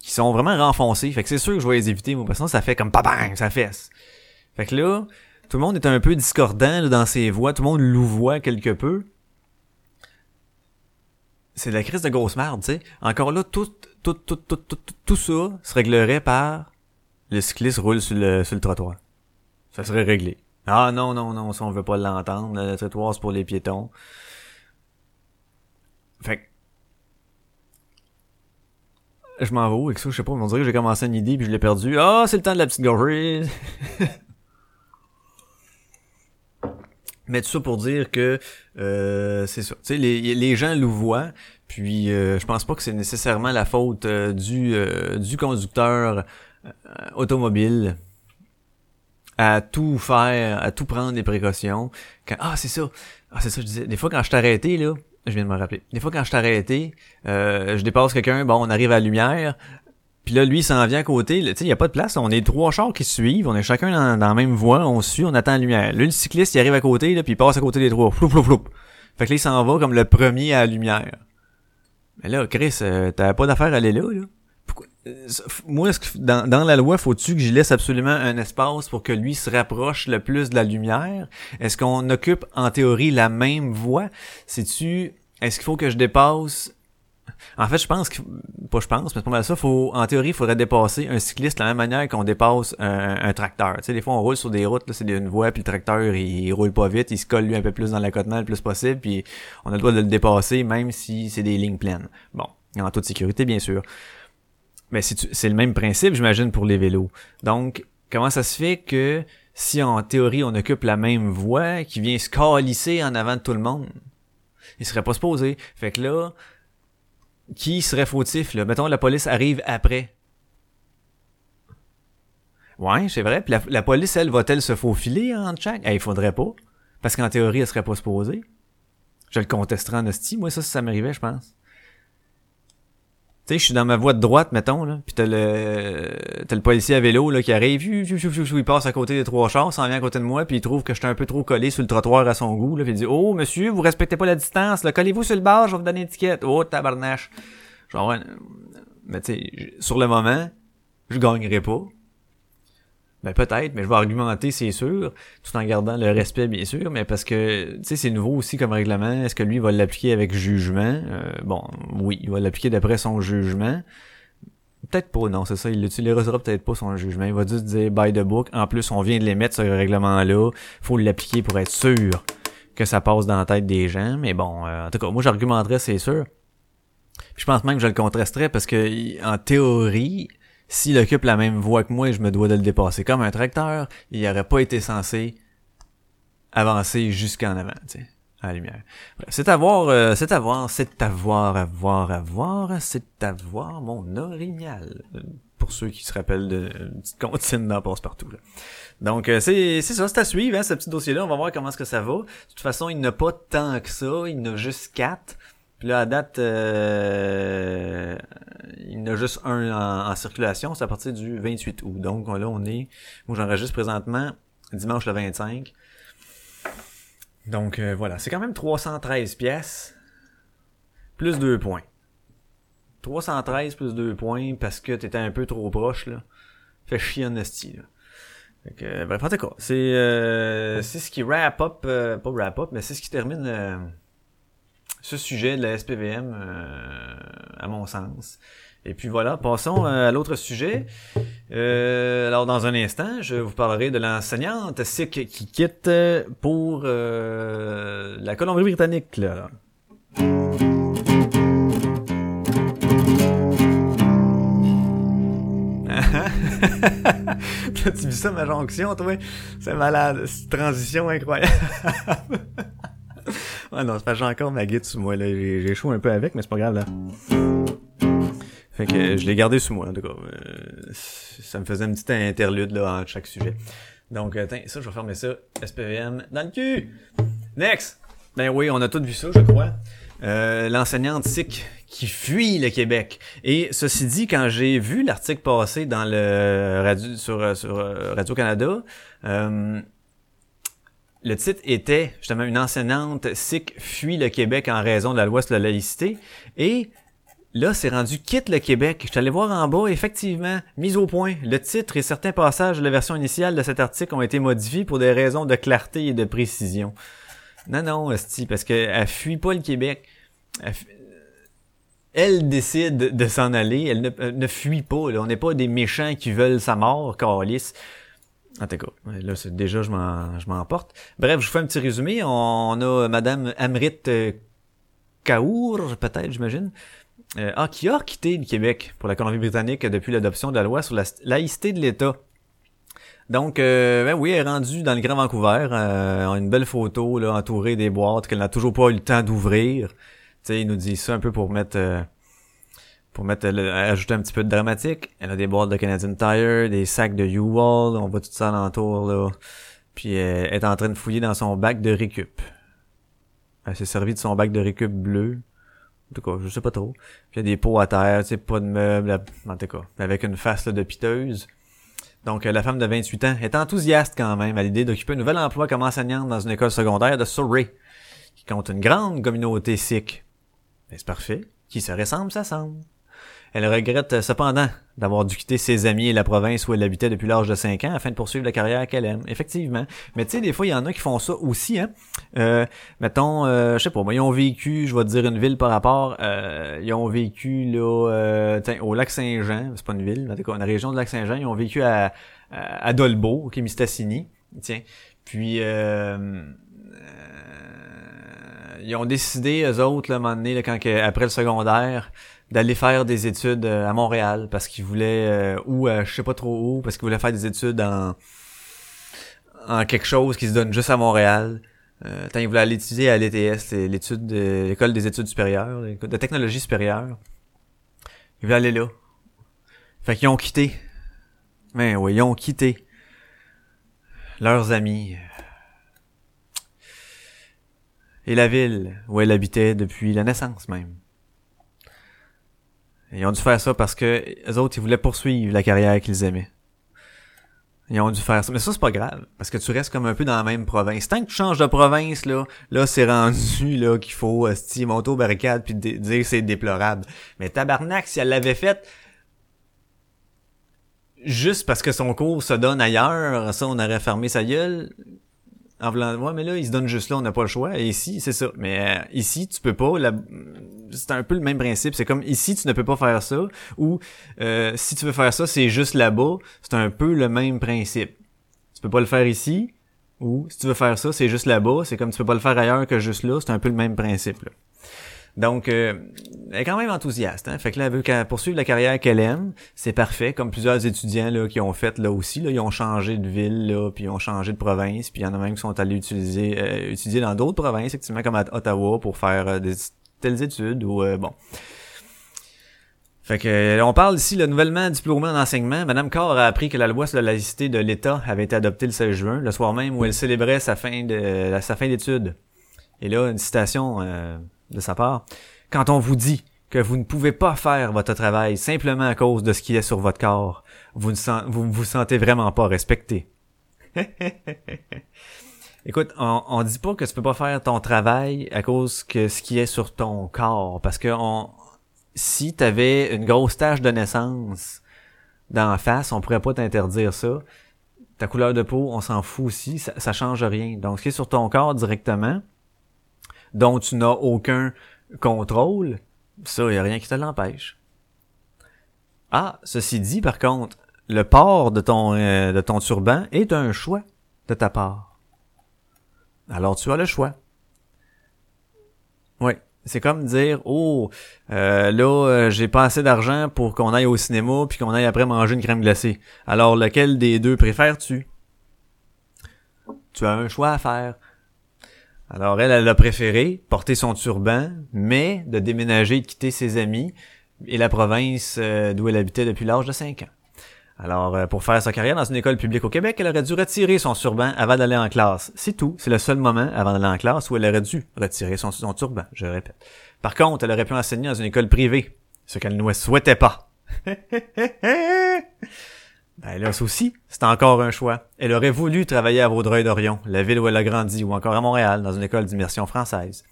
[0.00, 1.12] qui sont vraiment renfoncés.
[1.12, 2.90] Fait que c'est sûr que je vais les éviter, moi, parce que ça fait comme
[2.90, 3.90] bang, ça fesse.
[4.56, 5.06] Fait que là,
[5.48, 8.70] tout le monde est un peu discordant dans ses voix, tout le monde louvoie quelque
[8.70, 9.04] peu.
[11.54, 12.80] C'est la crise de grosse merde, tu sais.
[13.00, 13.68] Encore là, tout,
[14.04, 16.70] tout, tout, tout, tout, tout, ça se réglerait par
[17.30, 18.96] le cycliste roule sur le, sur le trottoir.
[19.70, 20.36] Ça serait réglé.
[20.66, 22.54] Ah non, non, non, ça on veut pas l'entendre.
[22.54, 23.90] Le trottoir c'est pour les piétons.
[26.22, 26.42] Fait que...
[29.40, 31.36] Je m'en vais avec ça, je sais pas, on dirait que j'ai commencé une idée
[31.36, 31.98] puis je l'ai perdu.
[31.98, 33.42] Ah, c'est le temps de la petite gorgée.
[37.26, 38.38] Mais tout ça pour dire que
[38.78, 39.74] euh, c'est ça.
[39.76, 41.32] Tu sais, les, les gens louvoient,
[41.74, 46.24] puis euh, je pense pas que c'est nécessairement la faute euh, du, euh, du conducteur
[47.16, 47.96] automobile
[49.38, 51.90] à tout faire, à tout prendre des précautions.
[52.28, 52.88] Quand, ah, c'est ça.
[53.32, 53.86] Ah, c'est ça, je disais.
[53.88, 54.94] Des fois, quand je t'arrêtais, là,
[55.26, 55.82] je viens de me rappeler.
[55.92, 56.92] Des fois, quand je t'arrêtais,
[57.24, 59.56] je dépasse quelqu'un, bon, on arrive à la lumière,
[60.24, 61.40] puis là, lui, il s'en vient à côté.
[61.40, 62.16] Tu sais, il n'y a pas de place.
[62.16, 63.48] On est trois chars qui suivent.
[63.48, 64.86] On est chacun dans, la même voie.
[64.86, 65.92] On suit, on attend la lumière.
[65.92, 68.12] Là, le cycliste, il arrive à côté, là, puis il passe à côté des trois.
[68.12, 68.64] Floup, floup, floup.
[69.18, 71.10] Fait que là, il s'en va comme le premier à la lumière.
[72.22, 74.22] Mais là, Chris, euh, t'as pas d'affaire à aller là, là.
[75.06, 75.28] Euh,
[75.66, 79.02] moi, est-ce que dans, dans la loi, faut-tu que j'y laisse absolument un espace pour
[79.02, 81.28] que lui se rapproche le plus de la lumière?
[81.60, 84.08] Est-ce qu'on occupe en théorie la même voie?
[84.46, 85.12] C'est-tu.
[85.42, 86.74] Est-ce qu'il faut que je dépasse
[87.58, 88.20] En fait, je pense que,
[88.70, 91.18] pas je pense, mais c'est pas mal ça, faut, en théorie, il faudrait dépasser un
[91.18, 93.76] cycliste de la même manière qu'on dépasse un, tracteur.
[93.76, 95.64] Tu sais, des fois, on roule sur des routes, là, c'est une voie, puis le
[95.64, 98.44] tracteur, il, roule pas vite, il se colle lui un peu plus dans l'accotement le
[98.44, 99.24] plus possible, puis
[99.64, 102.08] on a le droit de le dépasser, même si c'est des lignes pleines.
[102.32, 102.46] Bon,
[102.78, 103.82] en toute sécurité, bien sûr.
[104.90, 107.10] Mais c'est le même principe, j'imagine, pour les vélos.
[107.42, 112.00] Donc, comment ça se fait que si en théorie on occupe la même voie, qui
[112.00, 113.88] vient se calisser en avant de tout le monde,
[114.78, 115.56] il serait pas supposé.
[115.76, 116.32] Fait que là,
[117.54, 118.64] qui serait fautif, là?
[118.64, 120.14] Mettons, la police arrive après.
[122.78, 123.42] Ouais, c'est vrai.
[123.42, 125.82] Puis la, police, elle, va-t-elle se faufiler en chaque?
[125.84, 126.52] Eh, il faudrait pas.
[127.02, 128.42] Parce qu'en théorie, elle serait pas supposée.
[129.30, 130.36] Je le contesterai en hostie.
[130.36, 131.54] Moi, ça, ça m'arrivait, je pense.
[133.46, 136.08] Tu sais, je suis dans ma voie de droite, mettons, là, puis t'as le
[136.48, 139.70] t'as le policier à vélo là qui arrive, il passe à côté des trois chars,
[139.70, 141.44] s'en vient à côté de moi, puis il trouve que je suis un peu trop
[141.44, 144.16] collé sur le trottoir à son goût, là, puis il dit "Oh monsieur, vous respectez
[144.16, 146.64] pas la distance, là, collez-vous sur le bar, je vais vous donner une étiquette." Oh
[146.64, 147.30] tabarnache.
[147.90, 148.20] Genre ouais,
[149.06, 150.48] mais tu sais, sur le moment,
[151.10, 151.82] je gagnerai pas.
[153.24, 156.90] Ben peut-être, mais je vais argumenter, c'est sûr, tout en gardant le respect, bien sûr,
[156.90, 159.10] mais parce que, tu sais, c'est nouveau aussi comme règlement.
[159.24, 161.00] Est-ce que lui va l'appliquer avec jugement?
[161.06, 161.62] Euh, bon,
[161.94, 163.80] oui, il va l'appliquer d'après son jugement.
[164.90, 167.24] Peut-être pas, non, c'est ça, il l'utilisera peut-être pas son jugement.
[167.24, 168.50] Il va juste dire by the book.
[168.52, 170.50] En plus, on vient de les mettre, ce règlement-là.
[170.82, 172.10] Faut l'appliquer pour être sûr
[172.74, 174.18] que ça passe dans la tête des gens.
[174.18, 176.26] Mais bon, euh, en tout cas, moi j'argumenterais, c'est sûr.
[177.36, 180.28] je pense même que je le contrasterais parce que, en théorie,
[180.74, 183.04] s'il occupe la même voie que moi, je me dois de le dépasser.
[183.04, 185.36] Comme un tracteur, il n'aurait pas été censé
[186.50, 188.04] avancer jusqu'en avant, tu
[188.40, 188.82] à la lumière.
[189.28, 193.22] C'est à voir, euh, c'est à voir, c'est à voir, à voir, à voir, c'est
[193.22, 195.02] à voir mon orignal.
[195.58, 198.28] Pour ceux qui se rappellent de une petite comptine dans Passe-Partout.
[199.00, 201.24] Donc, euh, c'est, c'est ça, c'est à suivre, hein, ce petit dossier-là.
[201.24, 202.16] On va voir comment est-ce que ça va.
[202.16, 204.24] De toute façon, il n'a pas tant que ça.
[204.26, 205.36] Il n'a juste quatre.
[205.78, 208.16] Puis là, à date, euh,
[208.78, 212.00] il y en a juste un en, circulation, c'est à partir du 28 août.
[212.00, 212.88] Donc là, on est,
[213.26, 214.32] moi j'enregistre présentement
[214.72, 215.72] dimanche le 25.
[217.46, 219.94] Donc euh, voilà, c'est quand même 313 pièces
[221.16, 221.82] plus 2 points.
[223.02, 226.22] 313 plus 2 points parce que t'étais un peu trop proche là.
[226.86, 227.82] Fait chier en esti là.
[228.62, 232.58] Fait que, bref, en tout cas, c'est euh, c'est ce qui wrap up, pas wrap
[232.58, 233.92] up, mais c'est ce qui termine
[235.04, 237.14] ce sujet de la SPVM, euh,
[237.58, 238.38] à mon sens.
[238.86, 240.86] Et puis voilà, passons euh, à l'autre sujet.
[241.52, 245.90] Euh, alors dans un instant, je vous parlerai de l'enseignante SIC qui quitte
[246.40, 249.18] pour la Colombie-Britannique.
[249.18, 249.50] Là.
[257.74, 259.16] T'as-tu vu ça, ma jonction, toi?
[259.60, 260.24] C'est malade.
[260.24, 261.52] C'est transition incroyable.
[263.76, 265.26] ah non, c'est pas j'ai encore ma guide sous moi, là.
[265.26, 266.84] J'ai chaud un peu avec, mais c'est pas grave, là.
[268.72, 270.08] Fait que je l'ai gardé sous moi, en tout cas.
[270.08, 273.54] Euh, ça me faisait une petite interlude, là, entre chaque sujet.
[274.10, 275.36] Donc, euh, ça, je vais fermer ça.
[275.64, 276.90] SPVM dans le cul!
[277.56, 278.00] Next!
[278.36, 279.70] Ben oui, on a tous vu ça, je crois.
[280.22, 281.24] Euh, l'enseignante
[281.86, 283.20] qui fuit le Québec.
[283.44, 287.76] Et ceci dit, quand j'ai vu l'article passer dans le radio sur, sur
[288.16, 288.82] Radio-Canada,
[289.24, 289.80] euh,
[291.24, 295.40] le titre était justement une enseignante sikh fuit le Québec en raison de la loi
[295.40, 296.18] sur la laïcité.
[296.58, 296.90] Et
[297.54, 299.06] là, c'est rendu quitte le Québec.
[299.06, 301.34] Je suis voir en bas, effectivement, mise au point.
[301.42, 304.84] Le titre et certains passages de la version initiale de cet article ont été modifiés
[304.84, 306.92] pour des raisons de clarté et de précision.
[307.68, 310.06] Non, non, Esti, parce qu'elle fuit pas le Québec.
[312.12, 313.86] Elle, décide de s'en aller.
[313.86, 314.96] Elle ne, fuit pas.
[314.96, 317.72] On n'est pas des méchants qui veulent sa mort, Carlis.
[318.60, 320.94] En tout cas, là, c'est, déjà, je m'en, je m'emporte.
[321.18, 322.22] Bref, je vous fais un petit résumé.
[322.22, 324.32] On a Madame Amrit euh,
[325.24, 326.70] Kaour, peut-être, j'imagine,
[327.38, 330.82] euh, ah, qui a quitté le Québec pour la Colombie-Britannique depuis l'adoption de la loi
[330.82, 332.14] sur la laïcité de l'État.
[333.30, 335.68] Donc, euh, ben oui, elle est rendue dans le Grand Vancouver.
[335.72, 339.22] Euh, une belle photo, là, entourée des boîtes qu'elle n'a toujours pas eu le temps
[339.22, 339.88] d'ouvrir.
[339.88, 339.94] Tu
[340.42, 342.04] sais, il nous dit ça un peu pour mettre...
[343.14, 346.14] Euh, pour mettre ajouter un petit peu de dramatique, elle a des boîtes de Canadian
[346.14, 349.30] Tire, des sacs de U-Wall, on voit tout ça alentour là.
[349.94, 352.40] Puis elle est en train de fouiller dans son bac de récup.
[353.66, 355.40] Elle s'est servie de son bac de récup bleu.
[356.10, 356.92] En tout cas, je sais pas trop.
[357.30, 359.66] Puis il y a des pots à terre, tu sais, pas de meubles, en tout
[359.66, 361.46] cas, avec une face de piteuse.
[362.24, 365.38] Donc la femme de 28 ans est enthousiaste quand même à l'idée d'occuper un nouvel
[365.38, 367.74] emploi comme enseignante dans une école secondaire de Surrey,
[368.34, 370.24] qui compte une grande communauté sikh.
[370.90, 371.42] C'est parfait.
[371.68, 372.80] Qui se ressemble, ça semble.
[373.54, 374.66] Elle regrette cependant
[374.98, 377.84] d'avoir dû quitter ses amis et la province où elle habitait depuis l'âge de 5
[377.84, 379.22] ans afin de poursuivre la carrière qu'elle aime.
[379.28, 379.86] Effectivement.
[380.16, 381.90] Mais tu sais, des fois, il y en a qui font ça aussi, hein.
[382.36, 382.66] Euh,
[382.98, 385.70] mettons, euh, je sais pas, moi, ils ont vécu, je vais dire une ville par
[385.70, 390.34] rapport, euh, ils ont vécu là euh, au lac Saint-Jean, c'est pas une ville, mais
[390.34, 392.12] dans la région de lac Saint-Jean, ils ont vécu à,
[392.50, 394.26] à, Dolbeau, au Mistassini,
[394.60, 394.80] tiens.
[395.24, 396.42] Puis euh,
[398.82, 402.10] ils ont décidé, eux autres, un moment donné, là, quand après le secondaire,
[402.50, 406.34] d'aller faire des études euh, à Montréal parce qu'ils voulaient euh, ou je sais pas
[406.34, 408.14] trop où parce qu'ils voulaient faire des études en
[409.66, 411.62] en quelque chose qui se donne juste à Montréal.
[412.04, 416.60] Euh, ils voulaient aller étudier à l'ETS, l'étude de l'école des études supérieures, de technologie
[416.60, 417.18] supérieure.
[418.40, 418.88] Ils voulaient aller là.
[420.02, 420.74] Fait qu'ils ont quitté.
[421.72, 422.86] Mais oui, ils ont quitté
[424.40, 425.16] leurs amis
[428.26, 430.94] et la ville où elle habitait depuis la naissance même.
[433.14, 436.24] Ils ont dû faire ça parce que les autres, ils voulaient poursuivre la carrière qu'ils
[436.24, 436.50] aimaient.
[437.90, 438.52] Ils ont dû faire ça.
[438.52, 439.26] Mais ça, c'est pas grave.
[439.38, 441.06] Parce que tu restes comme un peu dans la même province.
[441.06, 444.54] Tant que tu changes de province, là, là, c'est rendu, là, qu'il faut, euh,
[444.86, 447.04] monter aux barricades puis dire c'est déplorable.
[447.38, 448.88] Mais tabarnak, si elle l'avait fait,
[451.24, 454.90] juste parce que son cours se donne ailleurs, ça, on aurait fermé sa gueule
[455.84, 457.78] en voulant ouais mais là il se donne juste là on n'a pas le choix.
[457.78, 458.50] Et ici c'est ça.
[458.56, 459.92] Mais euh, ici tu peux pas
[460.90, 461.94] c'est un peu le même principe.
[461.94, 463.98] C'est comme ici tu ne peux pas faire ça ou
[464.40, 466.36] euh, si tu veux faire ça c'est juste là-bas.
[466.62, 468.16] C'est un peu le même principe.
[468.74, 469.72] Tu peux pas le faire ici
[470.20, 471.82] ou si tu veux faire ça c'est juste là-bas.
[471.84, 473.40] C'est comme tu peux pas le faire ailleurs que juste là.
[473.40, 474.50] C'est un peu le même principe là.
[475.36, 475.94] Donc, euh,
[476.52, 477.48] elle est quand même enthousiaste.
[477.48, 477.58] Hein?
[477.58, 479.52] Fait que là, elle veut qu'elle poursuive la carrière qu'elle aime.
[479.74, 480.32] C'est parfait.
[480.32, 482.40] Comme plusieurs étudiants là, qui ont fait là aussi.
[482.40, 485.10] Là, ils ont changé de ville, là, puis ils ont changé de province.
[485.10, 487.86] Puis il y en a même qui sont allés utiliser, euh, étudier dans d'autres provinces,
[487.86, 489.74] effectivement, comme à Ottawa, pour faire euh, des
[490.20, 490.84] telles études.
[490.84, 491.32] ou bon.
[493.22, 495.86] Fait que on parle ici le nouvellement diplômé en enseignement.
[495.86, 498.84] Madame Carr a appris que la loi sur la laïcité de l'État avait été adoptée
[498.84, 502.36] le 16 juin, le soir même où elle célébrait sa fin de sa fin d'études.
[503.00, 504.00] Et là, une citation
[504.74, 505.24] de sa part,
[505.70, 509.42] quand on vous dit que vous ne pouvez pas faire votre travail simplement à cause
[509.42, 513.28] de ce qui est sur votre corps, vous ne vous, sentez vraiment pas respecté.
[515.86, 519.28] Écoute, on, on dit pas que tu peux pas faire ton travail à cause que
[519.28, 521.10] ce qui est sur ton corps, parce que
[522.14, 524.82] si t'avais une grosse tache de naissance
[525.50, 527.38] d'en face, on pourrait pas t'interdire ça.
[528.18, 530.76] Ta couleur de peau, on s'en fout aussi, ça, ça change rien.
[530.76, 532.42] Donc, ce qui est sur ton corps directement,
[533.54, 534.72] dont tu n'as aucun
[535.20, 535.98] contrôle,
[536.44, 537.78] ça, il a rien qui te l'empêche.
[539.30, 540.76] Ah, ceci dit, par contre,
[541.08, 544.02] le port de ton, euh, de ton turban est un choix
[544.48, 545.18] de ta part.
[546.48, 547.34] Alors tu as le choix.
[549.40, 551.10] Oui, c'est comme dire, oh,
[551.50, 555.06] euh, là, euh, j'ai pas assez d'argent pour qu'on aille au cinéma puis qu'on aille
[555.06, 556.20] après manger une crème glacée.
[556.46, 558.28] Alors lequel des deux préfères-tu?
[560.12, 561.16] Tu as un choix à faire.
[562.34, 566.78] Alors elle, elle a préféré porter son turban, mais de déménager et de quitter ses
[566.78, 567.14] amis
[567.64, 570.28] et la province euh, d'où elle habitait depuis l'âge de 5 ans.
[570.98, 573.54] Alors, euh, pour faire sa carrière dans une école publique au Québec, elle aurait dû
[573.54, 575.52] retirer son turban avant d'aller en classe.
[575.54, 575.94] C'est tout.
[575.96, 578.94] C'est le seul moment avant d'aller en classe où elle aurait dû retirer son, son
[578.94, 579.76] turban, je répète.
[580.20, 583.70] Par contre, elle aurait pu enseigner dans une école privée, ce qu'elle ne souhaitait pas.
[586.38, 588.28] Ben là aussi, c'est encore un choix.
[588.38, 591.60] Elle aurait voulu travailler à Vaudreuil-Dorion, la ville où elle a grandi, ou encore à
[591.60, 593.44] Montréal, dans une école d'immersion française.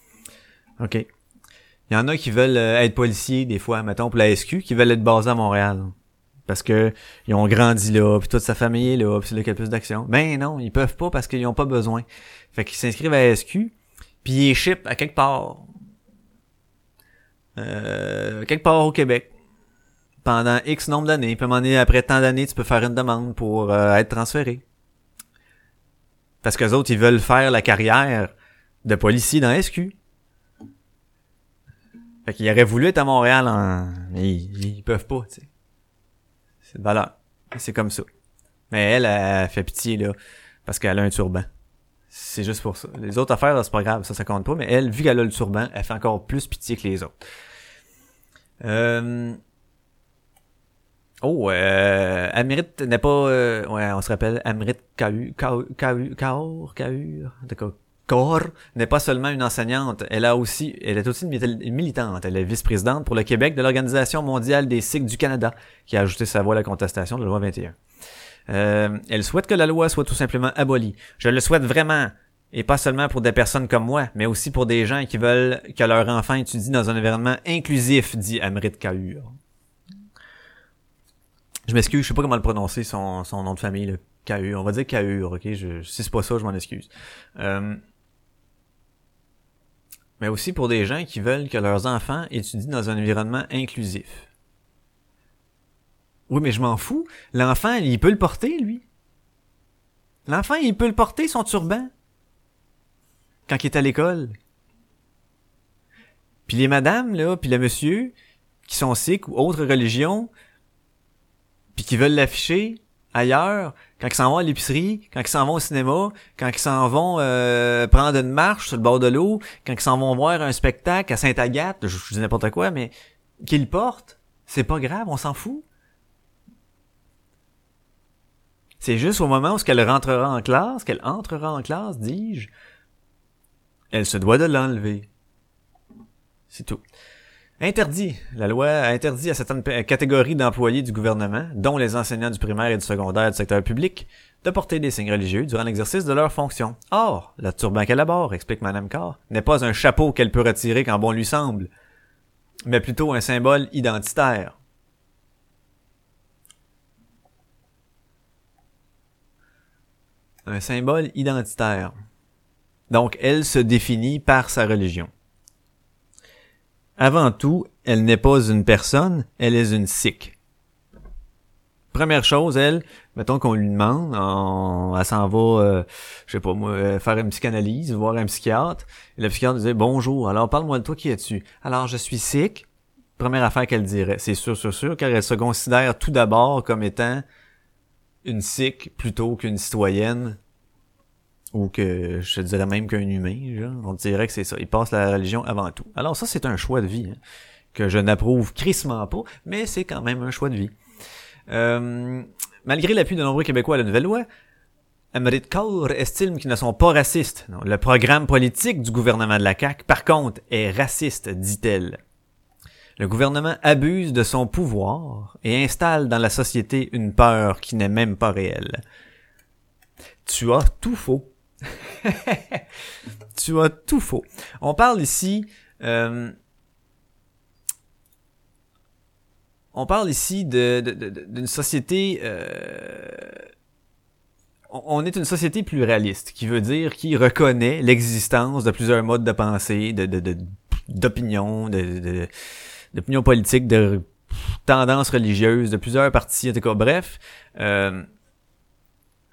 [0.81, 0.95] OK.
[0.95, 4.61] Il y en a qui veulent euh, être policiers, des fois, mettons, pour la SQ,
[4.61, 5.85] qui veulent être basés à Montréal.
[6.47, 6.93] Parce que
[7.29, 9.53] ils ont grandi là, puis toute sa famille est là, puis c'est là qu'il y
[9.53, 10.07] a plus d'action.
[10.09, 12.03] Ben non, ils peuvent pas parce qu'ils ont pas besoin.
[12.53, 13.73] Fait qu'ils s'inscrivent à la SQ,
[14.25, 15.59] puis ils ship à quelque part.
[17.59, 19.32] Euh, quelque part au Québec
[20.25, 21.37] pendant X nombre d'années.
[21.37, 24.65] Puis à un après tant d'années, tu peux faire une demande pour euh, être transféré.
[26.43, 28.35] Parce que les autres, ils veulent faire la carrière
[28.85, 29.95] de policier dans SQ.
[32.25, 33.93] Fait qu'ils auraient voulu être à Montréal en...
[34.11, 35.49] Mais ils, peuvent pas, tu sais.
[36.61, 37.17] C'est de valeur.
[37.57, 38.03] C'est comme ça.
[38.71, 40.13] Mais elle, elle, fait pitié, là,
[40.65, 41.45] parce qu'elle a un turban.
[42.09, 42.89] C'est juste pour ça.
[42.99, 44.55] Les autres affaires, c'est pas grave, ça, ça compte pas.
[44.55, 47.15] Mais elle, vu qu'elle a le turban, elle fait encore plus pitié que les autres.
[48.65, 49.35] Euh...
[51.23, 56.75] Oh, euh, Amrit n'est pas, euh, ouais, on se rappelle, Amrit Kaur, Kaur,
[58.09, 58.41] Kaur,
[58.75, 62.25] n'est pas seulement une enseignante, elle a aussi, elle est aussi une militante.
[62.25, 65.55] Elle est vice-présidente pour le Québec de l'Organisation mondiale des cycles du Canada,
[65.87, 67.75] qui a ajouté sa voix à la contestation de la loi 21.
[68.51, 70.97] Euh, elle souhaite que la loi soit tout simplement abolie.
[71.19, 72.09] Je le souhaite vraiment,
[72.53, 75.63] et pas seulement pour des personnes comme moi, mais aussi pour des gens qui veulent
[75.79, 79.33] que leur enfant étudie dans un environnement inclusif, dit Amrit Kaur.
[81.73, 84.55] Je m'excuse, je sais pas comment le prononcer, son, nom de famille, le KU.
[84.55, 85.41] On va dire KU, ok?
[85.85, 86.91] Si c'est pas ça, je m'en excuse.
[87.39, 87.75] Euh,
[90.21, 94.29] mais aussi pour des gens qui veulent que leurs enfants étudient dans un environnement inclusif.
[96.29, 97.07] Oui, mais je m'en fous.
[97.33, 98.83] L'enfant, il peut le porter, lui.
[100.27, 101.89] L'enfant, il peut le porter, son turban.
[103.49, 104.29] Quand il est à l'école.
[106.47, 108.13] Puis les madames, là, puis les monsieur,
[108.67, 110.29] qui sont sikhs ou autres religions,
[111.77, 112.83] puis qui veulent l'afficher
[113.15, 116.09] ailleurs, quand ils s'en vont à l'épicerie, quand ils s'en vont au cinéma,
[116.39, 119.81] quand ils s'en vont euh, prendre une marche sur le bord de l'eau, quand ils
[119.81, 122.91] s'en vont voir un spectacle à Sainte-Agathe, je, je dis n'importe quoi, mais
[123.47, 125.65] qu'ils portent, c'est pas grave, on s'en fout.
[128.79, 132.49] C'est juste au moment où qu'elle rentrera en classe, qu'elle entrera en classe, dis-je,
[133.93, 135.09] elle se doit de l'enlever.
[136.49, 136.81] C'est tout.
[137.65, 138.17] Interdit.
[138.35, 142.73] La loi a interdit à certaines catégories d'employés du gouvernement, dont les enseignants du primaire
[142.73, 144.09] et du secondaire du secteur public,
[144.43, 146.75] de porter des signes religieux durant l'exercice de leurs fonctions.
[146.91, 150.83] Or, la turban qu'elle aborde, explique Madame Carr, n'est pas un chapeau qu'elle peut retirer
[150.83, 151.69] quand bon lui semble,
[152.67, 154.59] mais plutôt un symbole identitaire.
[160.47, 161.93] Un symbole identitaire.
[162.91, 165.09] Donc, elle se définit par sa religion.
[167.05, 170.39] Avant tout, elle n'est pas une personne, elle est une sikh.
[171.93, 172.85] Première chose, elle,
[173.17, 174.15] mettons qu'on lui demande,
[174.97, 175.83] elle s'en va, euh,
[176.27, 178.87] je sais pas moi, euh, faire une psychanalyse, voir un psychiatre.
[179.19, 180.29] Et le psychiatre disait bonjour.
[180.29, 181.43] Alors parle-moi de toi, qui es-tu?
[181.65, 182.67] Alors je suis sikh.
[183.19, 186.85] Première affaire qu'elle dirait, c'est sûr, sûr, sûr, car elle se considère tout d'abord comme
[186.85, 187.25] étant
[188.25, 190.39] une sikh plutôt qu'une citoyenne
[191.53, 194.57] ou que je dirais même qu'un humain, genre, on dirait que c'est ça.
[194.59, 195.85] Il passe la religion avant tout.
[195.95, 197.19] Alors ça, c'est un choix de vie hein,
[197.75, 200.71] que je n'approuve crissement pas, mais c'est quand même un choix de vie.
[201.51, 202.23] Euh,
[202.65, 204.25] malgré l'appui de nombreux Québécois à la nouvelle loi,
[205.15, 207.47] Amrit Kaur estime qu'ils ne sont pas racistes.
[207.65, 211.99] le programme politique du gouvernement de la CAQ, par contre, est raciste, dit-elle.
[212.99, 217.89] Le gouvernement abuse de son pouvoir et installe dans la société une peur qui n'est
[217.89, 218.81] même pas réelle.
[220.25, 221.32] Tu as tout faux.
[223.37, 224.25] tu as tout faux.
[224.61, 225.45] On parle ici...
[225.83, 226.31] Euh,
[229.75, 230.81] on parle ici de,
[231.29, 232.21] d'une société...
[232.23, 233.09] Euh,
[234.71, 239.33] on est une société pluraliste, qui veut dire qui reconnaît l'existence de plusieurs modes de
[239.33, 240.07] pensée, de,
[240.89, 242.29] d'opinion, de,
[242.95, 244.03] de
[244.65, 247.19] tendances religieuses, de plusieurs partis, en tout cas, bref.
[247.59, 248.03] Euh,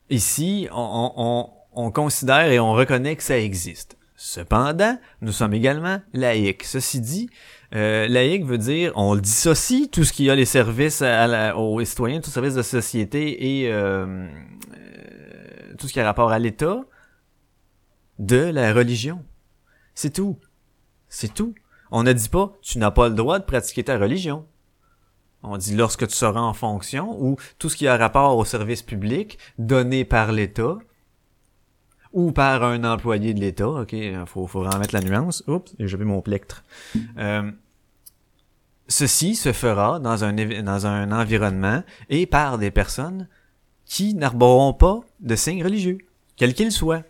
[0.09, 1.49] ici, on
[1.91, 3.97] considère et on reconnaît que ça existe.
[4.21, 6.63] Cependant, nous sommes également laïcs.
[6.63, 7.29] Ceci dit,
[7.73, 11.01] euh, laïque veut dire on dissocie tout ce qui a les services
[11.55, 14.27] aux citoyens, tout service de société et euh,
[14.75, 16.81] euh, tout ce qui a rapport à l'État
[18.19, 19.23] de la religion.
[19.95, 20.37] C'est tout.
[21.07, 21.55] C'est tout.
[21.89, 24.45] On ne dit pas tu n'as pas le droit de pratiquer ta religion.
[25.43, 28.81] On dit lorsque tu seras en fonction ou tout ce qui a rapport au service
[28.81, 30.77] public donné par l'État
[32.13, 33.69] ou par un employé de l'État.
[33.69, 33.95] OK,
[34.25, 35.43] faut, faut remettre la nuance.
[35.47, 36.63] Oups, j'ai vu mon plectre.
[37.17, 37.51] Euh,
[38.87, 43.27] ceci se fera dans un, dans un environnement et par des personnes
[43.85, 45.97] qui n'arboreront pas de signes religieux,
[46.35, 47.03] quels qu'ils soient.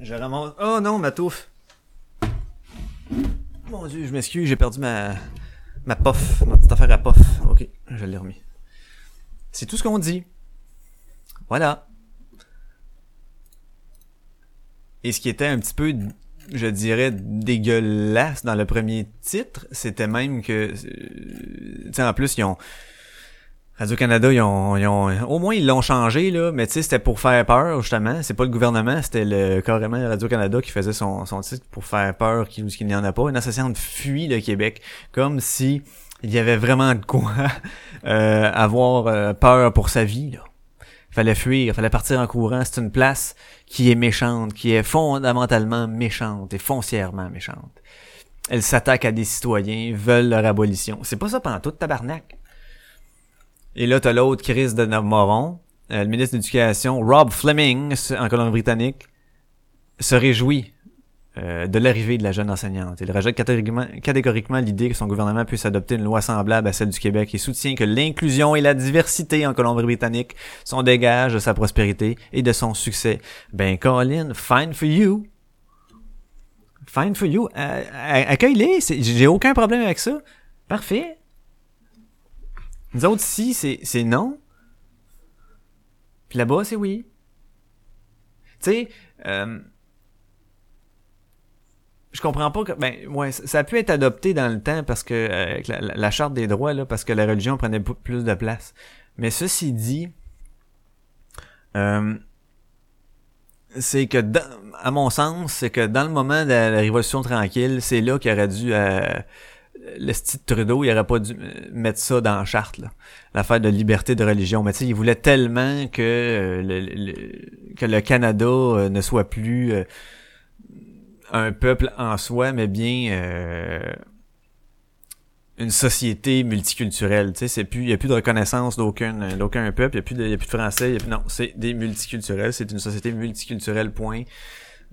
[0.00, 0.52] Je ramasse...
[0.60, 1.50] Oh non, ma touffe!
[3.70, 5.14] Mon dieu, je m'excuse, j'ai perdu ma,
[5.86, 7.16] ma pof, ma petite affaire à pof.
[7.48, 8.42] Ok, je l'ai remis.
[9.52, 10.24] C'est tout ce qu'on dit.
[11.48, 11.86] Voilà.
[15.04, 15.94] Et ce qui était un petit peu,
[16.52, 22.36] je dirais, dégueulasse dans le premier titre, c'était même que, euh, tu sais, en plus,
[22.38, 22.56] ils ont,
[23.76, 26.98] Radio-Canada, ils ont, ils ont, au moins ils l'ont changé, là, mais tu sais, c'était
[26.98, 28.22] pour faire peur, justement.
[28.22, 32.16] C'est pas le gouvernement, c'était le, carrément Radio-Canada qui faisait son, son titre pour faire
[32.16, 33.28] peur qu'il n'y en a pas.
[33.28, 34.80] Une association fuit le Québec.
[35.12, 35.82] Comme si
[36.22, 37.32] il y avait vraiment de quoi
[38.06, 40.44] euh, avoir euh, peur pour sa vie, là
[41.14, 42.62] fallait fuir, fallait partir en courant.
[42.64, 47.80] C'est une place qui est méchante, qui est fondamentalement méchante et foncièrement méchante.
[48.50, 50.98] Elle s'attaque à des citoyens, veulent leur abolition.
[51.02, 52.36] C'est pas ça pendant toute tabarnak.
[53.76, 58.28] Et là, t'as l'autre Chris de Moron, euh, le ministre de l'Éducation, Rob Fleming, en
[58.28, 59.04] Colombie-Britannique,
[60.00, 60.73] se réjouit
[61.36, 63.00] euh, de l'arrivée de la jeune enseignante.
[63.00, 67.00] Il rejette catégoriquement, l'idée que son gouvernement puisse adopter une loi semblable à celle du
[67.00, 71.52] Québec et soutient que l'inclusion et la diversité en Colombie-Britannique sont des gages de sa
[71.52, 73.20] prospérité et de son succès.
[73.52, 75.26] Ben, Colin, fine for you.
[76.86, 77.48] Fine for you.
[77.56, 77.82] Euh,
[78.28, 78.78] accueille-les.
[78.80, 80.20] J'ai aucun problème avec ça.
[80.68, 81.18] Parfait.
[82.94, 84.38] Nous autres, ici, c'est, c'est non.
[86.28, 87.04] Puis là-bas, c'est oui.
[88.62, 88.88] Tu sais,
[89.26, 89.58] euh,
[92.14, 95.02] je comprends pas que ben ouais ça a pu être adopté dans le temps parce
[95.02, 98.34] que euh, avec la, charte des droits là parce que la religion prenait plus de
[98.34, 98.72] place.
[99.18, 100.08] Mais ceci dit
[101.76, 102.14] euh,
[103.76, 104.18] c'est que
[104.80, 108.30] à mon sens c'est que dans le moment de la, révolution tranquille c'est là qu'il
[108.30, 109.00] aurait dû euh,
[109.98, 111.36] le style Trudeau il aurait pas dû
[111.72, 112.80] mettre ça dans la charte
[113.34, 114.62] l'affaire de liberté de religion.
[114.62, 119.84] Mais tu sais il voulait tellement que euh, le, que le Canada ne soit plus
[121.32, 123.92] un peuple en soi, mais bien euh,
[125.58, 127.32] une société multiculturelle.
[127.32, 130.14] Tu sais, il y a plus de reconnaissance d'aucun, d'aucun peuple, il y a plus
[130.14, 133.12] de, y a plus de français, y a non, c'est des multiculturels, c'est une société
[133.12, 133.92] multiculturelle.
[133.92, 134.22] Point.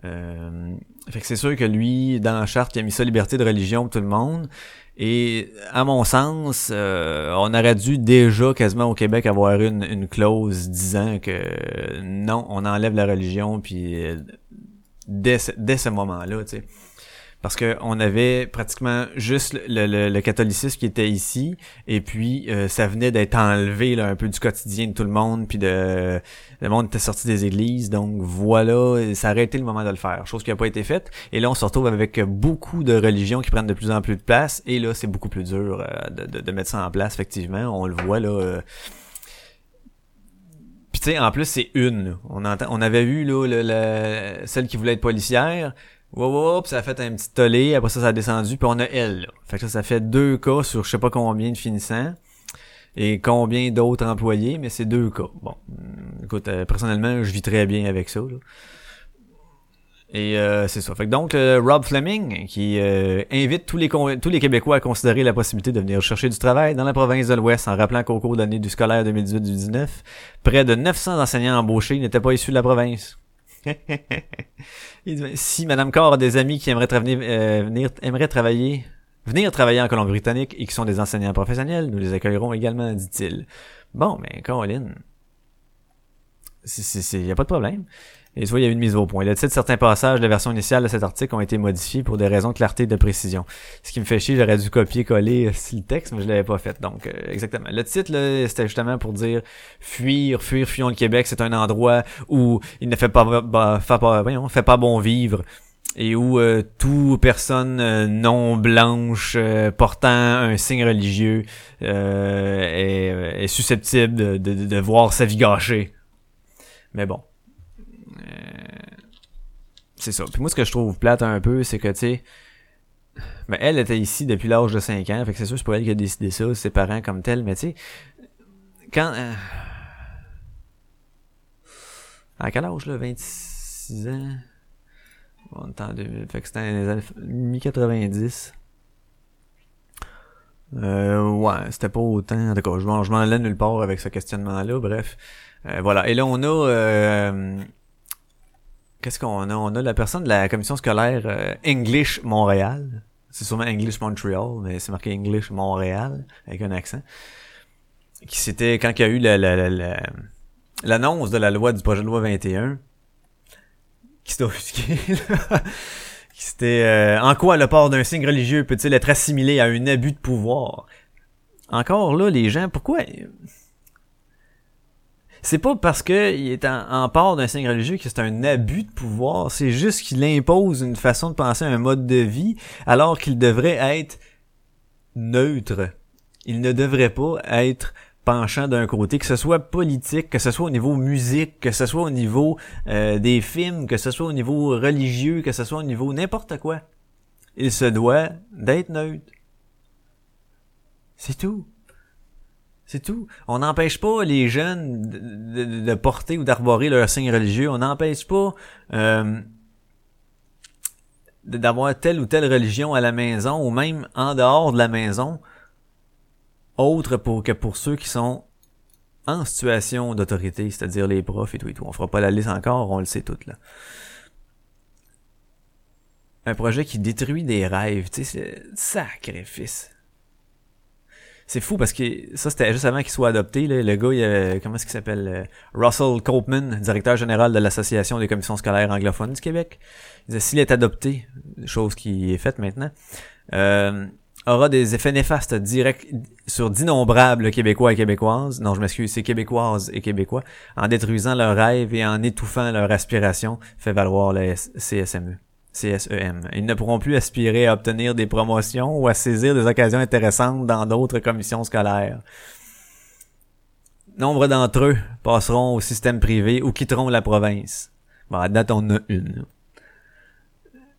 [0.03, 0.73] Euh,
[1.09, 3.43] fait que c'est sûr que lui, dans la charte, il a mis ça liberté de
[3.43, 4.49] religion pour tout le monde.
[4.97, 10.07] Et à mon sens, euh, on aurait dû déjà quasiment au Québec avoir une, une
[10.07, 13.95] clause disant que non, on enlève la religion, puis
[15.07, 16.63] dès ce, dès ce moment-là, tu sais.
[17.41, 22.67] Parce que on avait pratiquement juste le, le, catholicisme qui était ici, et puis euh,
[22.67, 26.21] ça venait d'être enlevé là, un peu du quotidien de tout le monde, puis de
[26.61, 29.95] le monde était sorti des églises, donc voilà, ça aurait été le moment de le
[29.95, 31.09] faire, chose qui n'a pas été faite.
[31.31, 34.17] Et là, on se retrouve avec beaucoup de religions qui prennent de plus en plus
[34.17, 37.15] de place, et là, c'est beaucoup plus dur euh, de, de, mettre ça en place,
[37.15, 37.81] effectivement.
[37.81, 38.29] On le voit là.
[38.29, 38.61] Euh,
[41.01, 42.17] tu en plus, c'est une.
[42.29, 45.73] On, on avait vu là, le, celle qui voulait être policière.
[46.13, 47.75] Wow, ça a fait un petit tollé.
[47.75, 48.57] Après ça, ça a descendu.
[48.57, 49.21] Puis on a elle.
[49.21, 49.27] Là.
[49.45, 52.13] Fait que ça, ça fait deux cas sur je sais pas combien de finissants.
[52.97, 55.29] Et combien d'autres employés, mais c'est deux cas.
[55.41, 55.55] Bon,
[56.23, 58.19] écoute, euh, personnellement, je vis très bien avec ça.
[58.19, 58.37] Là.
[60.13, 60.93] Et euh, c'est ça.
[60.93, 64.79] Fait que donc euh, Rob Fleming qui euh, invite tous les tous les Québécois à
[64.81, 68.03] considérer la possibilité de venir chercher du travail dans la province de l'Ouest en rappelant
[68.03, 69.87] qu'au cours de l'année du scolaire 2018-2019,
[70.43, 73.17] près de 900 enseignants embauchés n'étaient pas issus de la province.
[75.35, 78.85] si Madame Carr a des amis qui aimeraient venir aimeraient travailler
[79.25, 83.45] venir travailler en Colombie-Britannique et qui sont des enseignants professionnels, nous les accueillerons également, dit-il.
[83.93, 84.95] Bon, mais Caroline,
[87.13, 87.85] il y a pas de problème.
[88.37, 89.25] Et vois, il y a eu une mise au point.
[89.25, 92.17] Le titre, certains passages de la version initiale de cet article ont été modifiés pour
[92.17, 93.45] des raisons de clarté et de précision.
[93.83, 96.57] Ce qui me fait chier, j'aurais dû copier-coller euh, le texte, mais je l'avais pas
[96.57, 96.81] fait.
[96.81, 97.67] Donc, euh, exactement.
[97.69, 98.11] Le titre,
[98.47, 99.41] c'était justement pour dire
[99.81, 101.27] fuir, fuir, fuyons le Québec.
[101.27, 105.41] C'est un endroit où il ne fait pas, bah, fait voyons, fait pas bon vivre
[105.97, 109.35] et où euh, toute personne non blanche
[109.77, 111.43] portant un signe religieux
[111.81, 115.91] est, est, susceptible de, de, de voir sa vie gâchée.
[116.93, 117.21] Mais bon.
[118.31, 118.95] Euh,
[119.95, 120.25] c'est ça.
[120.25, 122.23] Puis moi, ce que je trouve plate un peu, c'est que, tu sais,
[123.47, 125.75] ben, elle était ici depuis l'âge de 5 ans, fait que c'est sûr c'est pour
[125.75, 127.75] elle qui a décidé ça, ses parents comme tel, mais tu sais,
[128.91, 129.13] quand...
[129.15, 129.33] Euh,
[132.39, 132.97] à quel âge, là?
[132.97, 134.29] 26 ans?
[135.53, 138.53] On est en 2000, fait que c'était dans les années mi-90.
[140.77, 142.51] Euh, ouais, c'était pas autant.
[142.51, 145.17] En tout cas, je m'en allais nulle part avec ce questionnement-là, bref.
[145.65, 146.07] Euh, voilà.
[146.07, 146.47] Et là, on a...
[146.47, 147.61] Euh,
[149.01, 149.55] Qu'est-ce qu'on a?
[149.55, 153.03] On a la personne de la commission scolaire euh, English Montréal.
[153.31, 157.01] C'est sûrement English Montreal, mais c'est marqué English Montréal, avec un accent.
[158.27, 159.19] Qui c'était quand il y a eu
[160.83, 162.77] l'annonce de la loi du projet de loi 21,
[164.23, 164.83] qui s'était offusqué,
[166.33, 169.87] qui c'était euh, en quoi le port d'un signe religieux peut-il être assimilé à un
[169.87, 170.85] abus de pouvoir?
[171.69, 172.99] Encore là, les gens, pourquoi
[175.41, 178.91] c'est pas parce qu'il est en, part d'un signe religieux que c'est un abus de
[178.91, 183.37] pouvoir, c'est juste qu'il impose une façon de penser un mode de vie alors qu'il
[183.37, 184.19] devrait être
[185.15, 185.89] neutre.
[186.45, 187.93] Il ne devrait pas être
[188.25, 191.85] penchant d'un côté, que ce soit politique, que ce soit au niveau musique, que ce
[191.85, 195.79] soit au niveau euh, des films, que ce soit au niveau religieux, que ce soit
[195.79, 196.81] au niveau n'importe quoi.
[197.57, 199.31] Il se doit d'être neutre.
[201.17, 201.65] C'est tout.
[202.91, 203.27] C'est tout.
[203.47, 207.69] On n'empêche pas les jeunes de, porter ou d'arborer leur signe religieux.
[207.69, 208.53] On n'empêche pas
[208.91, 209.39] euh,
[211.45, 215.39] d'avoir telle ou telle religion à la maison ou même en dehors de la maison,
[216.75, 218.43] autre pour que pour ceux qui sont
[219.25, 221.85] en situation d'autorité, c'est-à-dire les profs et tout et tout.
[221.85, 223.53] On fera pas la liste encore, on le sait tout là.
[226.45, 229.91] Un projet qui détruit des rêves, tu sais, sacrifice
[231.51, 232.03] c'est fou parce que
[232.35, 235.43] ça c'était juste avant qu'il soit adopté le gars il comment est-ce qu'il s'appelle euh,
[235.73, 239.77] Russell Copeman directeur général de l'association des commissions scolaires anglophones du Québec.
[240.21, 241.27] Il disait s'il est adopté
[241.65, 242.89] chose qui est faite maintenant
[243.51, 244.05] euh,
[244.47, 246.07] aura des effets néfastes directs
[246.47, 250.45] sur d'innombrables Québécois et Québécoises, non je m'excuse, c'est Québécoises et Québécois,
[250.77, 255.35] en détruisant leurs rêves et en étouffant leur aspiration, fait valoir le CSME.
[255.73, 256.41] CSEM.
[256.53, 260.67] Ils ne pourront plus aspirer à obtenir des promotions ou à saisir des occasions intéressantes
[260.67, 262.19] dans d'autres commissions scolaires.
[264.17, 267.91] Nombre d'entre eux passeront au système privé ou quitteront la province.
[268.29, 269.45] Bon, à date, on a une.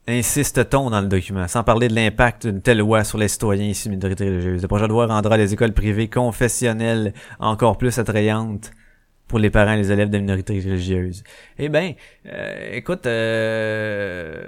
[0.09, 3.89] Insiste-t-on dans le document, sans parler de l'impact d'une telle loi sur les citoyens issus
[3.89, 4.63] de minorités religieuses?
[4.63, 8.73] Le projet de loi rendra les écoles privées confessionnelles encore plus attrayantes
[9.33, 11.25] pour les parents et les élèves de minorités religieuses.
[11.59, 11.95] Eh ben,
[12.27, 14.43] euh, écoute, euh,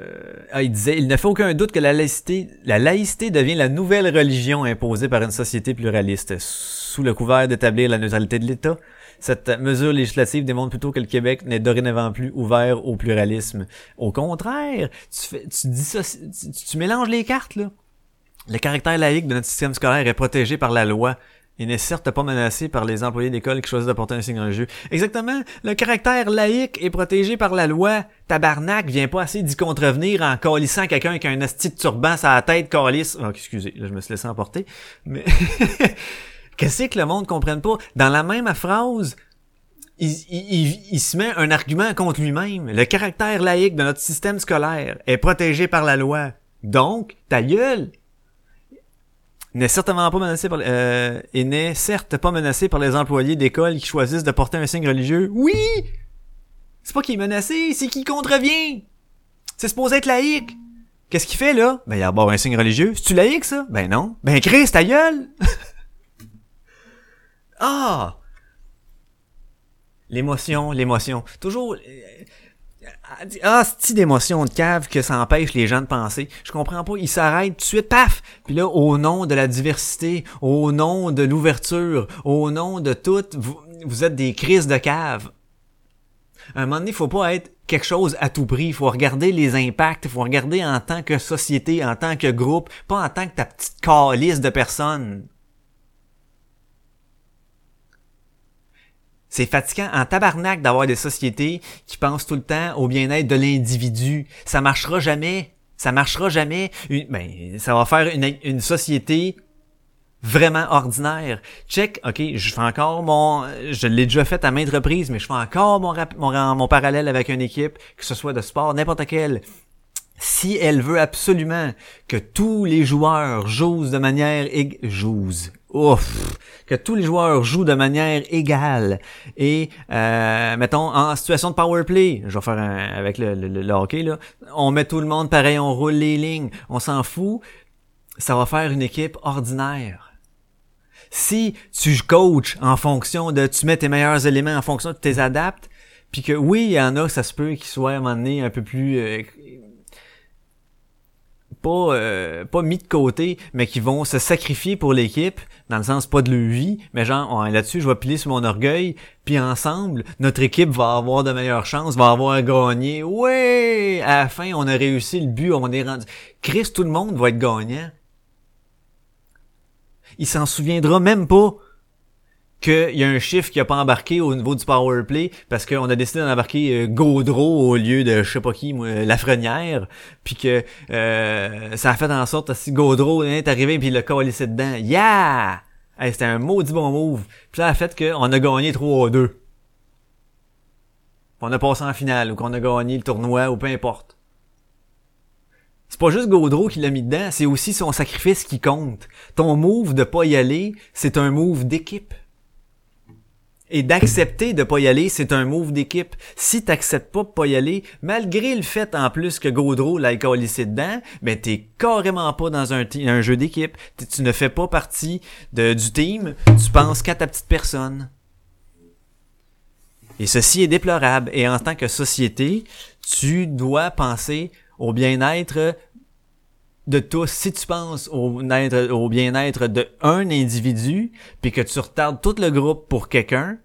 [0.53, 3.71] ah, il disait, il ne fait aucun doute que la laïcité, la laïcité devient la
[3.71, 8.77] nouvelle religion imposée par une société pluraliste, sous le couvert d'établir la neutralité de l'État.
[9.21, 13.67] Cette mesure législative démontre plutôt que le Québec n'est dorénavant plus ouvert au pluralisme.
[13.97, 17.71] Au contraire, tu fais, tu mélanges les cartes là.
[18.51, 21.17] Le caractère laïque de notre système scolaire est protégé par la loi.
[21.59, 24.41] Il n'est certes pas menacé par les employés d'école qui choisissent de porter un signe
[24.41, 24.67] religieux.
[24.91, 25.41] Exactement.
[25.63, 28.05] Le caractère laïque est protégé par la loi.
[28.27, 32.29] Tabarnak vient pas assez d'y contrevenir en colissant quelqu'un avec un asti de turban sur
[32.29, 33.17] la tête, calisse.
[33.21, 34.67] Oh, excusez, là, je me suis laissé emporter.
[35.07, 35.25] Mais,
[36.57, 37.79] qu'est-ce que le monde comprenne pas?
[37.95, 39.15] Dans la même phrase,
[39.99, 42.69] il, il, il, se met un argument contre lui-même.
[42.69, 46.33] Le caractère laïque de notre système scolaire est protégé par la loi.
[46.65, 47.93] Donc, ta gueule,
[49.55, 53.87] n'est certainement pas menacé par euh, n'est certes pas menacé par les employés d'école qui
[53.87, 55.31] choisissent de porter un signe religieux.
[55.33, 55.55] Oui!
[56.83, 58.85] C'est pas qu'il est menacé, c'est qu'il contrevient.
[59.57, 60.57] C'est supposé être laïque.
[61.09, 61.83] Qu'est-ce qu'il fait là?
[61.87, 62.93] Ben il a un signe religieux.
[62.97, 63.67] C'est-tu laïque ça?
[63.71, 64.17] Ben non.
[64.25, 65.29] Ben Christ, ta gueule!
[67.61, 68.19] ah!
[70.11, 71.25] L'émotion, l'émotion.
[71.41, 71.77] Toujours
[73.43, 76.29] ah, c'est d'émotion de cave que ça empêche les gens de penser.
[76.45, 76.95] Je comprends pas.
[76.99, 78.23] Ils s'arrêtent tout de suite, paf!
[78.45, 83.25] Puis là, au nom de la diversité, au nom de l'ouverture, au nom de tout,
[83.35, 85.31] vous, êtes des crises de cave.
[86.55, 88.73] À un moment donné, faut pas être quelque chose à tout prix.
[88.73, 90.09] Faut regarder les impacts.
[90.09, 93.47] Faut regarder en tant que société, en tant que groupe, pas en tant que ta
[93.47, 95.27] petite calice de personnes.
[99.37, 103.35] C'est fatigant en tabarnak d'avoir des sociétés qui pensent tout le temps au bien-être de
[103.35, 104.29] l'individu.
[104.45, 105.51] Ça marchera jamais.
[105.77, 106.71] Ça marchera jamais.
[106.89, 109.35] ben, ça va faire une, société
[110.23, 111.43] vraiment ordinaire.
[111.67, 115.27] Check, ok, je fais encore mon, je l'ai déjà fait à maintes reprises, mais je
[115.27, 119.41] fais encore mon parallèle avec une équipe, que ce soit de sport, n'importe quelle.
[120.17, 121.73] Si elle veut absolument
[122.07, 124.47] que tous les joueurs jouent de manière
[124.85, 125.33] jouent,
[125.75, 129.01] ouf, que tous les joueurs jouent de manière égale
[129.37, 134.03] et euh, mettons en situation de power play, je vais faire avec le, le, hockey
[134.03, 134.19] là,
[134.55, 137.41] on met tout le monde pareil, on roule les lignes, on s'en fout,
[138.17, 140.13] ça va faire une équipe ordinaire.
[141.11, 145.19] Si tu coaches en fonction de, tu mets tes meilleurs éléments en fonction de tes
[145.19, 145.69] adaptes,
[146.11, 148.15] puis que oui, il y en a, ça se peut qu'ils soient à un moment
[148.15, 149.23] donné un peu plus euh,
[151.65, 155.41] pas euh, mis de côté, mais qui vont se sacrifier pour l'équipe,
[155.71, 158.45] dans le sens pas de leur vie, mais genre là-dessus je vais piler sur mon
[158.45, 163.03] orgueil, puis ensemble notre équipe va avoir de meilleures chances, va avoir gagné.
[163.03, 166.05] Ouais, à la fin on a réussi le but, on est rendu.
[166.43, 167.91] Chris, tout le monde va être gagnant.
[170.19, 171.55] Il s'en souviendra même pas
[172.65, 175.67] qu'il y a un chiffre qui a pas embarqué au niveau du power play parce
[175.67, 179.05] qu'on a décidé d'en embarquer euh, Gaudreau au lieu de je sais pas qui moi,
[179.05, 179.87] Lafrenière
[180.25, 183.97] puis que euh, ça a fait en sorte que si Gaudreau est arrivé puis il
[183.99, 185.61] a laissé dedans yeah
[186.01, 189.37] c'était un maudit bon move puis ça a fait qu'on a gagné 3 à 2
[191.43, 194.17] on a passé en finale ou qu'on a gagné le tournoi ou peu importe
[195.91, 199.07] c'est pas juste Gaudreau qui l'a mis dedans, c'est aussi son sacrifice qui compte.
[199.37, 202.15] Ton move de pas y aller, c'est un move d'équipe.
[203.77, 206.15] Et d'accepter de pas y aller, c'est un move d'équipe.
[206.37, 210.13] Si t'acceptes pas de pas y aller, malgré le fait en plus que Gaudreau l'a
[210.13, 213.77] lycée dedans, ben t'es carrément pas dans un, jeu d'équipe.
[214.09, 215.21] Tu ne fais pas partie
[215.53, 216.37] de, du team.
[216.47, 218.11] Tu penses qu'à ta petite personne.
[220.21, 221.33] Et ceci est déplorable.
[221.35, 222.63] Et en tant que société,
[223.05, 225.77] tu dois penser au bien-être
[226.87, 231.11] de tous, si tu penses au, au bien-être de un individu,
[231.43, 233.59] puis que tu retardes tout le groupe pour quelqu'un,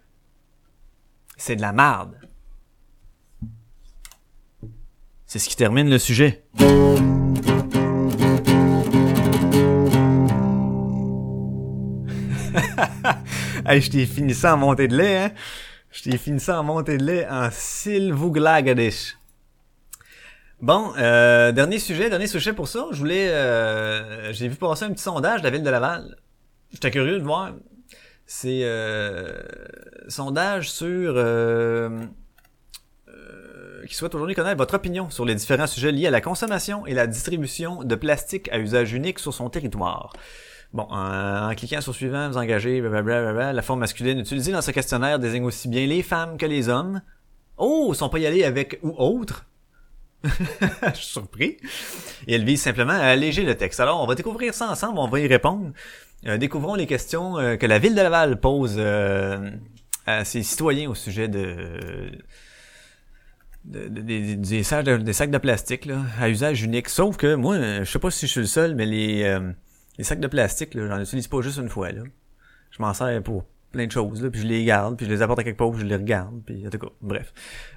[1.39, 2.15] c'est de la merde.
[5.25, 6.43] C'est ce qui termine le sujet.
[13.65, 15.31] hey, je t'ai fini ça en montée de lait, hein?
[15.91, 19.17] Je t'ai fini ça en montée de lait en Silvouglagadish.
[20.61, 22.87] Bon, euh, dernier sujet, dernier sujet pour ça.
[22.91, 26.17] Je voulais, euh, j'ai vu passer un petit sondage de la ville de Laval.
[26.71, 27.53] J'étais curieux de voir.
[28.31, 29.41] C'est euh,
[30.07, 31.89] sondage sur euh,
[33.07, 36.85] euh, qui souhaite aujourd'hui connaître votre opinion sur les différents sujets liés à la consommation
[36.85, 40.13] et la distribution de plastique à usage unique sur son territoire.
[40.73, 45.17] Bon, en, cliquant sur suivant, vous engagez, blablabla, la forme masculine utilisée dans ce questionnaire
[45.17, 47.01] désigne aussi bien les femmes que les hommes.
[47.57, 49.47] Oh, sont pas y allés avec ou autre.
[50.23, 51.57] Je suis surpris.
[52.27, 53.79] Et elle vise simplement à alléger le texte.
[53.79, 55.71] Alors, on va découvrir ça ensemble, on va y répondre.
[56.25, 59.51] Euh, découvrons les questions euh, que la ville de Laval pose euh,
[60.05, 62.11] à ses citoyens au sujet de,
[63.63, 66.89] des, sacs de, plastique là, à usage unique.
[66.89, 69.39] Sauf que moi, je sais pas si je suis le seul, mais les
[69.99, 72.03] les sacs de plastique, là, j'en utilise pas juste une fois, là.
[72.71, 73.43] Je m'en sers pour
[73.73, 75.71] plein de choses, là, puis je les garde, puis je les apporte à quelque part,
[75.71, 77.33] puis je les regarde, puis en tout cas, bref.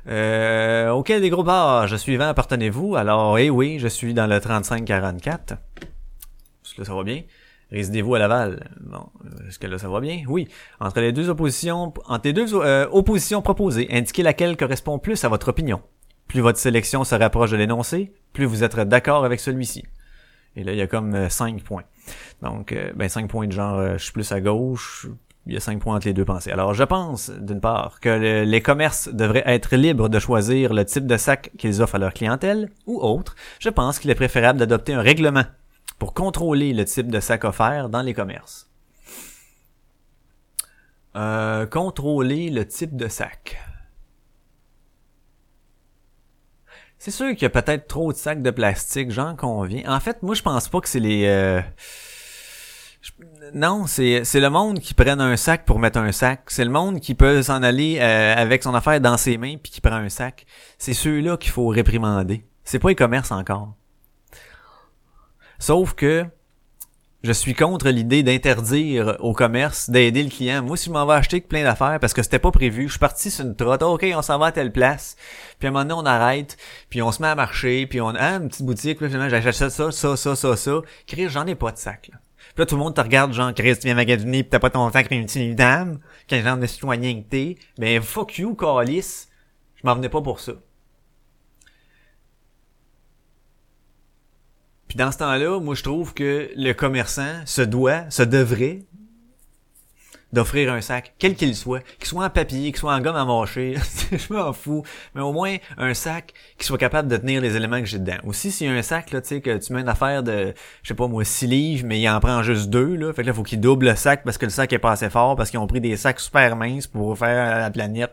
[0.07, 2.95] Euh, auquel des gros je suivant appartenez-vous?
[2.95, 5.53] Alors, eh oui, je suis dans le 3544.
[5.53, 7.23] Est-ce que ça va bien?
[7.73, 8.71] Résidez-vous à Laval?
[8.81, 9.07] Bon,
[9.49, 10.23] est-ce que là ça va bien?
[10.29, 10.47] Oui.
[10.79, 15.29] Entre les deux oppositions, entre les deux euh, oppositions proposées, indiquez laquelle correspond plus à
[15.29, 15.81] votre opinion.
[16.29, 19.85] Plus votre sélection se rapproche de l'énoncé, plus vous êtes d'accord avec celui-ci.
[20.57, 21.85] Et là, il y a comme 5 euh, points.
[22.43, 25.07] Donc, euh, ben 5 points de genre, euh, je suis plus à gauche,
[25.47, 26.51] il y a 5 points entre les deux pensées.
[26.51, 31.07] Alors, je pense, d'une part, que les commerces devraient être libres de choisir le type
[31.07, 33.35] de sac qu'ils offrent à leur clientèle, ou autre.
[33.59, 35.45] Je pense qu'il est préférable d'adopter un règlement
[36.03, 38.69] pour contrôler le type de sac offert dans les commerces.
[41.15, 43.57] Euh, contrôler le type de sac.
[46.99, 49.85] C'est sûr qu'il y a peut-être trop de sacs de plastique, j'en conviens.
[49.87, 51.63] En fait, moi je pense pas que c'est les euh,
[53.55, 56.43] Non, c'est c'est le monde qui prenne un sac pour mettre un sac.
[56.49, 59.71] C'est le monde qui peut s'en aller euh, avec son affaire dans ses mains puis
[59.71, 60.47] qui prend un sac.
[60.79, 62.45] C'est ceux-là qu'il faut réprimander.
[62.65, 63.77] C'est pas les commerces encore.
[65.63, 66.27] Sauf que
[67.23, 70.61] je suis contre l'idée d'interdire au commerce d'aider le client.
[70.61, 72.99] Moi, si je m'en vais acheter plein d'affaires parce que c'était pas prévu, je suis
[72.99, 75.15] parti sur une trotte, ok, on s'en va à telle place,
[75.61, 76.57] puis à un moment donné, on arrête,
[76.91, 79.29] puis on se met à marcher, puis on a ah, une petite boutique, là, finalement,
[79.29, 80.81] j'achète ça, ça, ça, ça, ça.
[81.07, 82.19] Chris, j'en ai pas de sac, là.
[82.39, 84.71] Puis là, tout le monde te regarde, genre, Chris, tu viens magasiner pis t'as pas
[84.71, 87.57] ton sac pis une dame, quel genre de citoyen que t'es.
[87.79, 89.29] Ben, fuck you, calice.
[89.77, 90.55] Je m'en venais pas pour ça.
[94.93, 98.81] Puis dans ce temps-là, moi je trouve que le commerçant se doit, se devrait
[100.35, 103.25] d'offrir un sac, quel qu'il soit, qu'il soit en papier, qu'il soit en gomme à
[103.25, 103.77] mâcher,
[104.13, 104.83] je m'en fous,
[105.15, 108.19] mais au moins un sac qui soit capable de tenir les éléments que j'ai dedans.
[108.27, 110.53] Aussi, s'il y a un sac, là, tu sais, que tu mets une affaire de,
[110.83, 113.29] je sais pas moi, 6 livres, mais il en prend juste deux, là, fait que
[113.29, 115.49] là, faut qu'il double le sac parce que le sac est pas assez fort, parce
[115.49, 118.13] qu'ils ont pris des sacs super minces pour faire la planète,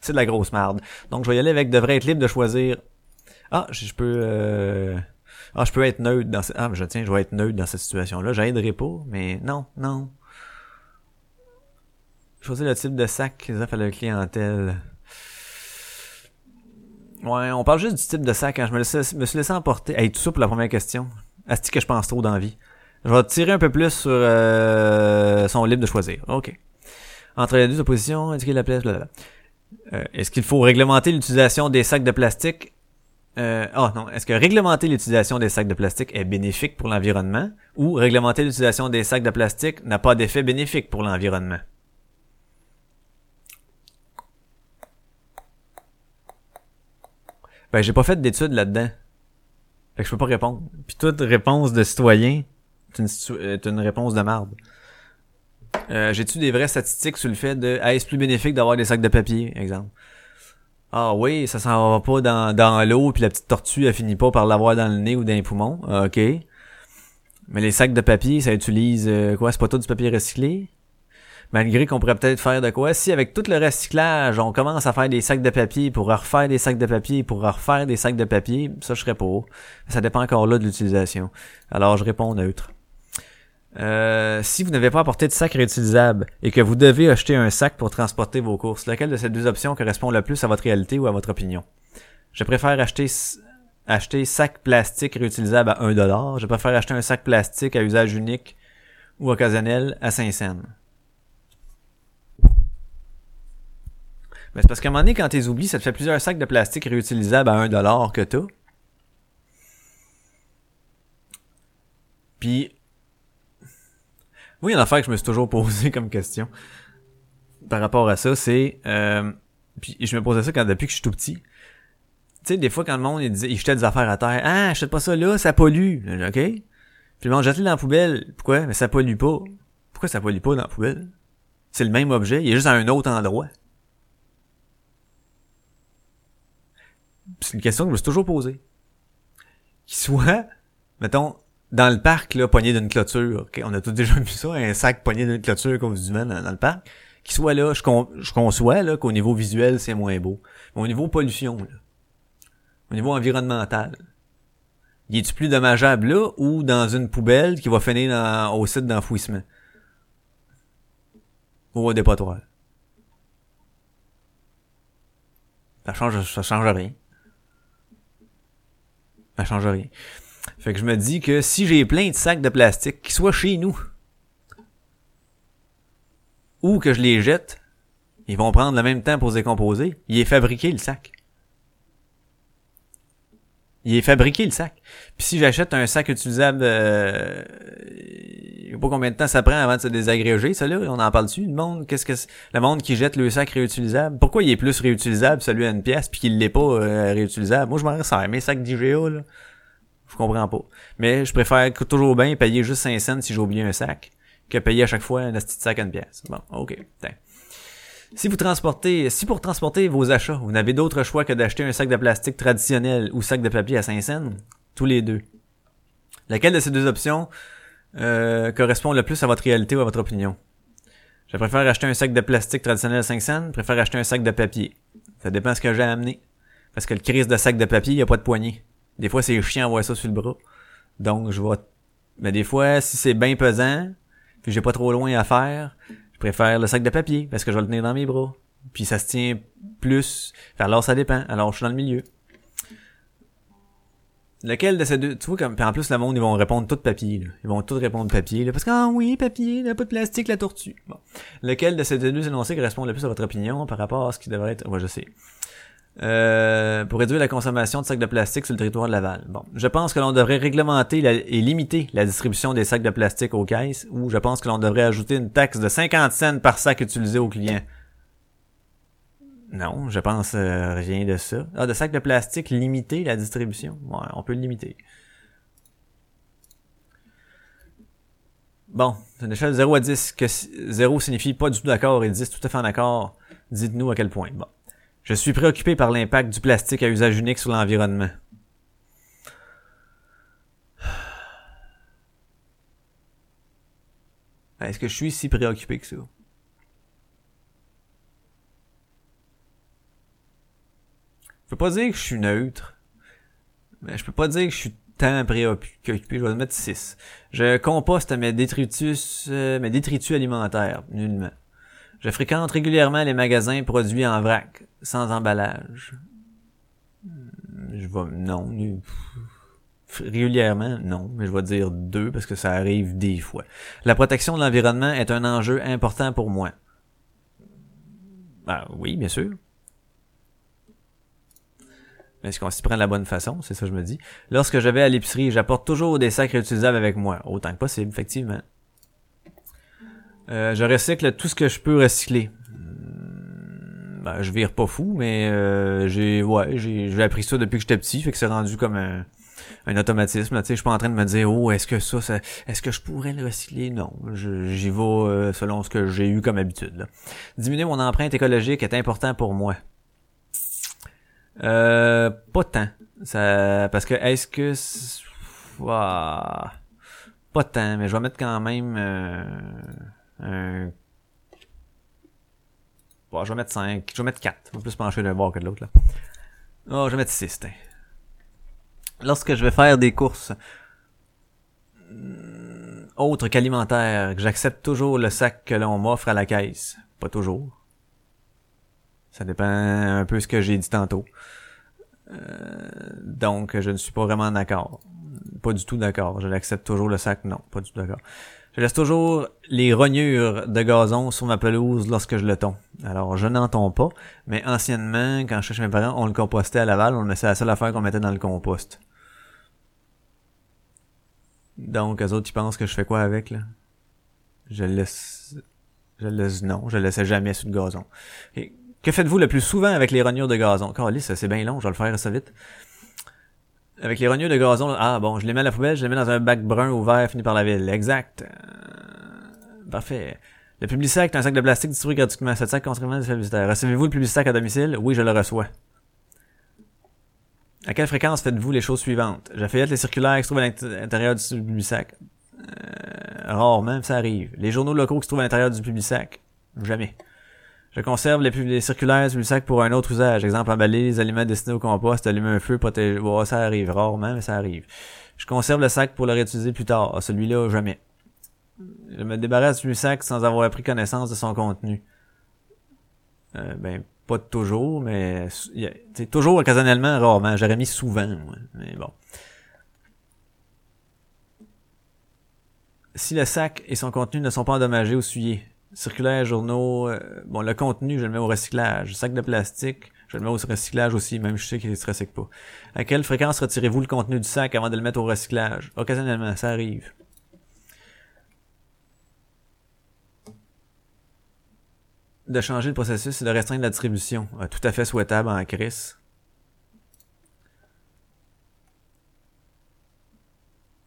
[0.00, 0.80] c'est de la grosse merde.
[1.10, 2.76] Donc, je vais y aller avec devrait être libre de choisir,
[3.50, 4.20] ah, je peux...
[4.22, 5.00] Euh
[5.54, 6.56] ah, je peux être neutre dans cette...
[6.58, 8.32] Ah, je tiens, je vais être neutre dans cette situation-là.
[8.32, 10.10] J'aiderai pas, mais non, non.
[12.40, 14.76] Choisir le type de sac qu'ils offrent à la clientèle.
[17.22, 18.58] Ouais, on parle juste du type de sac.
[18.58, 18.66] Hein.
[18.66, 18.78] Je me,
[19.18, 19.98] me suis laissé emporter.
[19.98, 21.08] Hey, tout ça pour la première question.
[21.48, 22.58] Est-ce que je pense trop d'envie?
[23.06, 26.22] Je vais tirer un peu plus sur euh, son libre de choisir.
[26.28, 26.54] OK.
[27.36, 28.82] Entre les deux oppositions, indiquer la place.
[28.84, 32.73] Euh, Est-ce qu'il faut réglementer l'utilisation des sacs de plastique
[33.36, 37.50] euh, oh non, est-ce que réglementer l'utilisation des sacs de plastique est bénéfique pour l'environnement
[37.76, 41.58] ou réglementer l'utilisation des sacs de plastique n'a pas d'effet bénéfique pour l'environnement?
[47.72, 48.88] Ben, j'ai pas fait d'études là-dedans.
[49.96, 50.62] Fait que je peux pas répondre.
[50.86, 52.44] Puis toute réponse de citoyen
[52.92, 53.08] est une,
[53.40, 54.54] est une réponse de marde.
[55.90, 59.00] Euh, J'ai-tu des vraies statistiques sur le fait de est-ce plus bénéfique d'avoir des sacs
[59.00, 59.88] de papier, exemple?
[60.96, 64.14] Ah oui, ça s'en va pas dans, dans l'eau, puis la petite tortue, elle finit
[64.14, 65.80] pas par l'avoir dans le nez ou dans les poumons.
[65.88, 66.16] Ah, OK.
[67.48, 69.50] Mais les sacs de papier, ça utilise euh, quoi?
[69.50, 70.68] C'est pas tout du papier recyclé?
[71.50, 72.94] Malgré qu'on pourrait peut-être faire de quoi?
[72.94, 76.46] Si avec tout le recyclage, on commence à faire des sacs de papier pour refaire
[76.46, 79.46] des sacs de papier pour refaire des sacs de papier, ça je serais pour.
[79.88, 81.28] Ça dépend encore là de l'utilisation.
[81.72, 82.70] Alors je réponds neutre.
[83.76, 87.50] Euh, si vous n'avez pas apporté de sac réutilisable et que vous devez acheter un
[87.50, 90.62] sac pour transporter vos courses, laquelle de ces deux options correspond le plus à votre
[90.62, 91.64] réalité ou à votre opinion?
[92.32, 93.06] Je préfère acheter
[93.86, 96.38] acheter sac plastique réutilisable à 1$.
[96.38, 98.56] Je préfère acheter un sac plastique à usage unique
[99.20, 100.56] ou occasionnel à 5 cents.
[104.54, 106.38] Mais c'est parce qu'à un moment donné, quand tu oublies, ça te fait plusieurs sacs
[106.38, 108.46] de plastique réutilisables à 1$ que t'as.
[112.38, 112.74] Puis
[114.64, 116.48] oui, une affaire que je me suis toujours posé comme question
[117.68, 118.80] par rapport à ça, c'est...
[118.86, 119.32] Euh,
[119.80, 121.42] puis je me posais ça quand depuis que je suis tout petit.
[122.44, 124.68] sais, des fois, quand le monde, il, disait, il jetait des affaires à terre, «Ah,
[124.68, 125.98] achète pas ça là, ça pollue.»
[126.28, 126.32] OK?
[126.34, 126.62] Puis
[127.24, 128.34] le monde jette dans la poubelle.
[128.36, 128.66] Pourquoi?
[128.66, 129.38] Mais ça pollue pas.
[129.92, 131.08] Pourquoi ça pollue pas dans la poubelle?
[131.72, 133.48] C'est le même objet, il est juste à un autre endroit.
[137.40, 138.60] C'est une question que je me suis toujours posée.
[139.86, 140.46] Qu'il soit,
[141.00, 141.36] mettons,
[141.74, 143.42] dans le parc, là, pogné d'une clôture.
[143.42, 146.24] ok On a tous déjà vu ça, un sac pogné d'une clôture comme vous dans,
[146.24, 146.88] dans le parc.
[147.24, 150.40] Qu'il soit là, je, conçois là, qu'au niveau visuel, c'est moins beau.
[150.74, 151.66] Mais au niveau pollution, là,
[152.90, 153.96] au niveau environnemental,
[155.08, 159.42] il est-tu plus dommageable là ou dans une poubelle qui va finir au site d'enfouissement?
[161.74, 162.38] Ou au dépotoir?
[165.86, 166.92] Ça change, ça change rien.
[169.36, 169.86] Ça change rien.
[170.58, 173.32] Fait que je me dis que si j'ai plein de sacs de plastique qui soient
[173.32, 173.78] chez nous,
[176.62, 177.60] ou que je les jette,
[178.26, 179.96] ils vont prendre le même temps pour se décomposer.
[180.08, 181.12] Il est fabriqué le sac.
[183.84, 184.72] Il est fabriqué le sac.
[185.18, 187.42] Puis si j'achète un sac utilisable, euh,
[188.66, 190.98] je sais pas combien de temps ça prend avant de se désagréger, ça là, on
[190.98, 191.44] en parle dessus.
[191.44, 192.14] Le monde, qu'est-ce que
[192.54, 195.82] le monde qui jette le sac réutilisable, pourquoi il est plus réutilisable celui à une
[195.82, 197.68] pièce puis qu'il l'est pas euh, réutilisable?
[197.68, 199.20] Moi je m'en ressens mes sacs d'IGA là.
[200.14, 200.60] Je comprends pas.
[200.98, 204.12] Mais je préfère toujours bien payer juste 5 cents si j'ai oublié un sac
[204.48, 206.22] que payer à chaque fois un petit sac à une pièce.
[206.28, 206.76] Bon, ok.
[208.14, 211.72] Si vous transportez, si pour transporter vos achats, vous n'avez d'autre choix que d'acheter un
[211.72, 214.30] sac de plastique traditionnel ou sac de papier à 5 cents,
[214.76, 215.20] tous les deux.
[216.28, 217.28] Laquelle de ces deux options
[217.96, 220.36] euh, correspond le plus à votre réalité ou à votre opinion?
[221.26, 224.22] Je préfère acheter un sac de plastique traditionnel à 5 cents, préfère acheter un sac
[224.22, 224.76] de papier.
[225.18, 226.20] Ça dépend ce que j'ai amené.
[226.72, 228.64] Parce que le crise de sac de papier, il n'y a pas de poignée.
[228.98, 230.36] Des fois, c'est chiant voir ça sur le bras.
[231.00, 231.56] Donc, je vais...
[232.18, 233.90] Mais des fois, si c'est bien pesant,
[234.42, 235.76] puis j'ai pas trop loin à faire,
[236.12, 238.34] je préfère le sac de papier parce que je vais le tenir dans mes bras.
[238.72, 239.38] Puis ça se tient
[239.80, 240.32] plus.
[240.58, 241.24] Alors ça dépend.
[241.28, 242.02] Alors je suis dans le milieu.
[244.42, 246.76] Lequel de ces deux, tu vois comme, en plus le monde ils vont répondre tout
[246.76, 247.30] papier, là.
[247.42, 250.28] ils vont tous répondre papier, là, parce que ah oui papier, n'a pas de plastique
[250.28, 250.76] la tortue.
[250.86, 250.98] Bon.
[251.40, 254.18] Lequel de ces deux énoncés correspond le plus à votre opinion par rapport à ce
[254.18, 255.06] qui devrait être, moi je sais.
[256.02, 259.24] Euh, pour réduire la consommation de sacs de plastique sur le territoire de Laval.
[259.28, 263.32] Bon, je pense que l'on devrait réglementer et limiter la distribution des sacs de plastique
[263.32, 266.58] aux caisses, ou je pense que l'on devrait ajouter une taxe de 50 cents par
[266.58, 267.60] sac utilisé aux clients.
[269.52, 271.46] Non, je pense euh, rien de ça.
[271.54, 273.78] Ah, de sacs de plastique, limiter la distribution?
[273.86, 274.76] Ouais, on peut le limiter.
[278.66, 282.02] Bon, c'est une échelle de 0 à 10, que 0 signifie pas du tout d'accord
[282.02, 283.16] et 10 tout à fait en accord.
[283.52, 284.30] Dites-nous à quel point.
[284.34, 284.46] Bon.
[285.04, 288.08] Je suis préoccupé par l'impact du plastique à usage unique sur l'environnement.
[294.60, 295.96] Est-ce que je suis si préoccupé que ça?
[301.44, 302.74] Je peux pas dire que je suis neutre,
[303.82, 306.18] mais je peux pas dire que je suis tant préoccupé.
[306.18, 306.96] Je vais mettre 6.
[307.30, 311.30] Je composte mes détritus, euh, mes détritus alimentaires, nullement.
[312.04, 315.94] Je fréquente régulièrement les magasins produits en vrac, sans emballage.
[317.72, 318.54] Je vais, non,
[320.00, 323.44] régulièrement, non, mais je vais dire deux parce que ça arrive des fois.
[323.86, 326.52] La protection de l'environnement est un enjeu important pour moi.
[328.46, 329.30] Ah oui, bien sûr.
[332.22, 333.40] Est-ce qu'on s'y prend de la bonne façon?
[333.40, 333.98] C'est ça que je me dis.
[334.30, 337.90] Lorsque je vais à l'épicerie, j'apporte toujours des sacs réutilisables avec moi, autant que possible,
[337.90, 338.42] effectivement.
[340.30, 342.30] Euh, je recycle tout ce que je peux recycler.
[342.48, 347.62] Hmm, ben, je vire pas fou, mais euh, j'ai ouais, j'ai appris ça depuis que
[347.62, 349.04] j'étais petit, fait que c'est rendu comme un,
[349.66, 350.40] un automatisme.
[350.40, 352.20] Tu sais, je suis pas en train de me dire oh est-ce que ça, ça
[352.46, 353.70] est-ce que je pourrais le recycler?
[353.70, 356.76] Non, j'y vais euh, selon ce que j'ai eu comme habitude.
[356.76, 356.86] Là.
[357.36, 359.56] Diminuer mon empreinte écologique est important pour moi.
[361.42, 362.68] Euh, pas tant.
[363.02, 364.54] Ça, parce que est-ce que
[365.58, 368.76] pas tant, mais je vais mettre quand même.
[373.24, 373.90] Je vais mettre 5.
[373.90, 374.50] Je vais mettre 4.
[374.52, 375.64] Je vais plus pencher d'un bord que de l'autre.
[376.70, 377.40] Oh, je vais mettre 6.
[379.02, 380.32] Lorsque je vais faire des courses
[381.90, 386.76] hmm, autres qu'alimentaires, j'accepte toujours le sac que l'on m'offre à la caisse.
[387.00, 387.60] Pas toujours.
[389.10, 391.04] Ça dépend un peu ce que j'ai dit tantôt.
[392.10, 392.68] Euh,
[393.00, 394.80] donc, je ne suis pas vraiment d'accord.
[395.42, 396.20] Pas du tout d'accord.
[396.20, 397.24] Je l'accepte toujours le sac.
[397.24, 398.00] Non, pas du tout d'accord.
[398.56, 402.54] Je laisse toujours les rognures de gazon sur ma pelouse lorsque je le tombe.
[402.84, 403.88] Alors, je n'en tombe pas,
[404.28, 407.34] mais anciennement, quand je cherchais mes parents, on le compostait à Laval, on c'est la
[407.34, 408.80] seule affaire qu'on mettait dans le compost.
[411.58, 413.40] Donc, eux autres, ils pensent que je fais quoi avec, là?
[414.50, 415.36] Je le laisse...
[415.98, 416.42] Je le laisse...
[416.42, 417.84] Non, je le laissais jamais sur le gazon.
[418.36, 418.52] Et
[418.82, 420.72] Que faites-vous le plus souvent avec les rognures de gazon?
[421.00, 422.32] ça c'est bien long, je vais le faire assez vite.
[423.84, 425.90] Avec les rognures de gazon, ah bon, je les mets à la poubelle, je les
[425.90, 427.68] mets dans un bac brun ou vert fini par la ville.
[427.68, 428.22] Exact.
[428.22, 430.18] Euh, parfait.
[430.62, 432.34] Le Publisac est un sac de plastique distribué gratuitement.
[432.34, 433.46] Cet sac constamment des publicitaires.
[433.46, 434.78] Recevez-vous le Publisac à domicile?
[434.80, 435.48] Oui, je le reçois.
[437.66, 439.30] À quelle fréquence faites-vous les choses suivantes?
[439.34, 441.94] J'affaire les circulaires qui se trouvent à l'intérieur du Publisac.
[442.38, 444.30] Euh, rarement, ça arrive.
[444.38, 446.22] Les journaux locaux qui se trouvent à l'intérieur du Publisac.
[446.62, 446.96] Jamais.
[447.74, 450.24] Je conserve les, circulaires du sac pour un autre usage.
[450.24, 453.00] Exemple, emballer les aliments destinés au compost, allumer un feu, protéger.
[453.00, 454.64] Bon, ça arrive rarement, mais ça arrive.
[455.16, 456.92] Je conserve le sac pour le réutiliser plus tard.
[456.94, 457.80] Ah, celui-là, jamais.
[458.96, 461.82] Je me débarrasse du sac sans avoir pris connaissance de son contenu.
[463.34, 465.26] Euh, ben, pas toujours, mais
[465.94, 467.36] c'est toujours occasionnellement, rarement.
[467.36, 468.16] J'aurais mis souvent,
[468.54, 468.92] mais bon.
[472.94, 475.42] Si le sac et son contenu ne sont pas endommagés ou souillés,
[475.74, 478.94] circulaire, journaux, euh, bon, le contenu, je le mets au recyclage.
[478.94, 482.12] sac de plastique, je le mets au recyclage aussi, même je sais qu'il se recycle
[482.12, 482.28] pas.
[482.74, 485.72] À quelle fréquence retirez-vous le contenu du sac avant de le mettre au recyclage?
[485.76, 486.92] Occasionnellement, ça arrive.
[492.26, 494.28] De changer le processus et de restreindre la distribution.
[494.40, 495.98] Euh, tout à fait souhaitable en crise.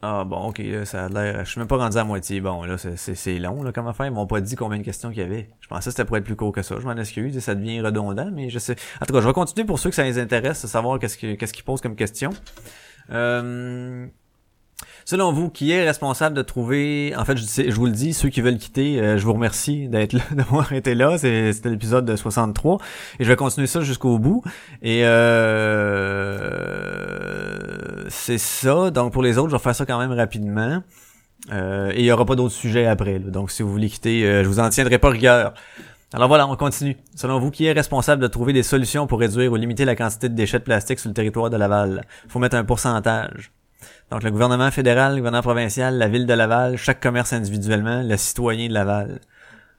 [0.03, 1.43] Ah bon, ok, là, ça a l'air.
[1.43, 2.39] Je suis même pas rendu à moitié.
[2.39, 4.05] Bon, là, c'est long, là, comment faire?
[4.05, 5.49] Ils m'ont pas dit combien de questions qu'il y avait.
[5.59, 6.75] Je pensais que c'était pour être plus court que ça.
[6.79, 8.75] Je m'en excuse, ça devient redondant, mais je sais.
[9.01, 11.17] En tout cas, je vais continuer pour ceux que ça les intéresse, de savoir qu'est-ce
[11.17, 12.29] qu'ils posent comme question.
[13.09, 14.07] Euh...
[15.05, 18.41] Selon vous, qui est responsable de trouver, en fait, je, vous le dis, ceux qui
[18.41, 21.17] veulent quitter, euh, je vous remercie d'être là, d'avoir été là.
[21.17, 22.77] C'était l'épisode de 63
[23.19, 24.43] et je vais continuer ça jusqu'au bout.
[24.81, 26.67] Et euh,
[28.07, 28.91] c'est ça.
[28.91, 30.81] Donc pour les autres, je vais faire ça quand même rapidement.
[31.51, 33.19] Euh, et il y aura pas d'autres sujets après.
[33.19, 35.53] Donc si vous voulez quitter, je vous en tiendrai pas rigueur.
[36.13, 36.95] Alors voilà, on continue.
[37.15, 40.29] Selon vous, qui est responsable de trouver des solutions pour réduire ou limiter la quantité
[40.29, 42.05] de déchets de plastique sur le territoire de Laval?
[42.29, 43.51] Faut mettre un pourcentage.
[44.09, 48.15] Donc le gouvernement fédéral, le gouvernement provincial, la ville de Laval, chaque commerce individuellement, le
[48.15, 49.19] citoyen de Laval.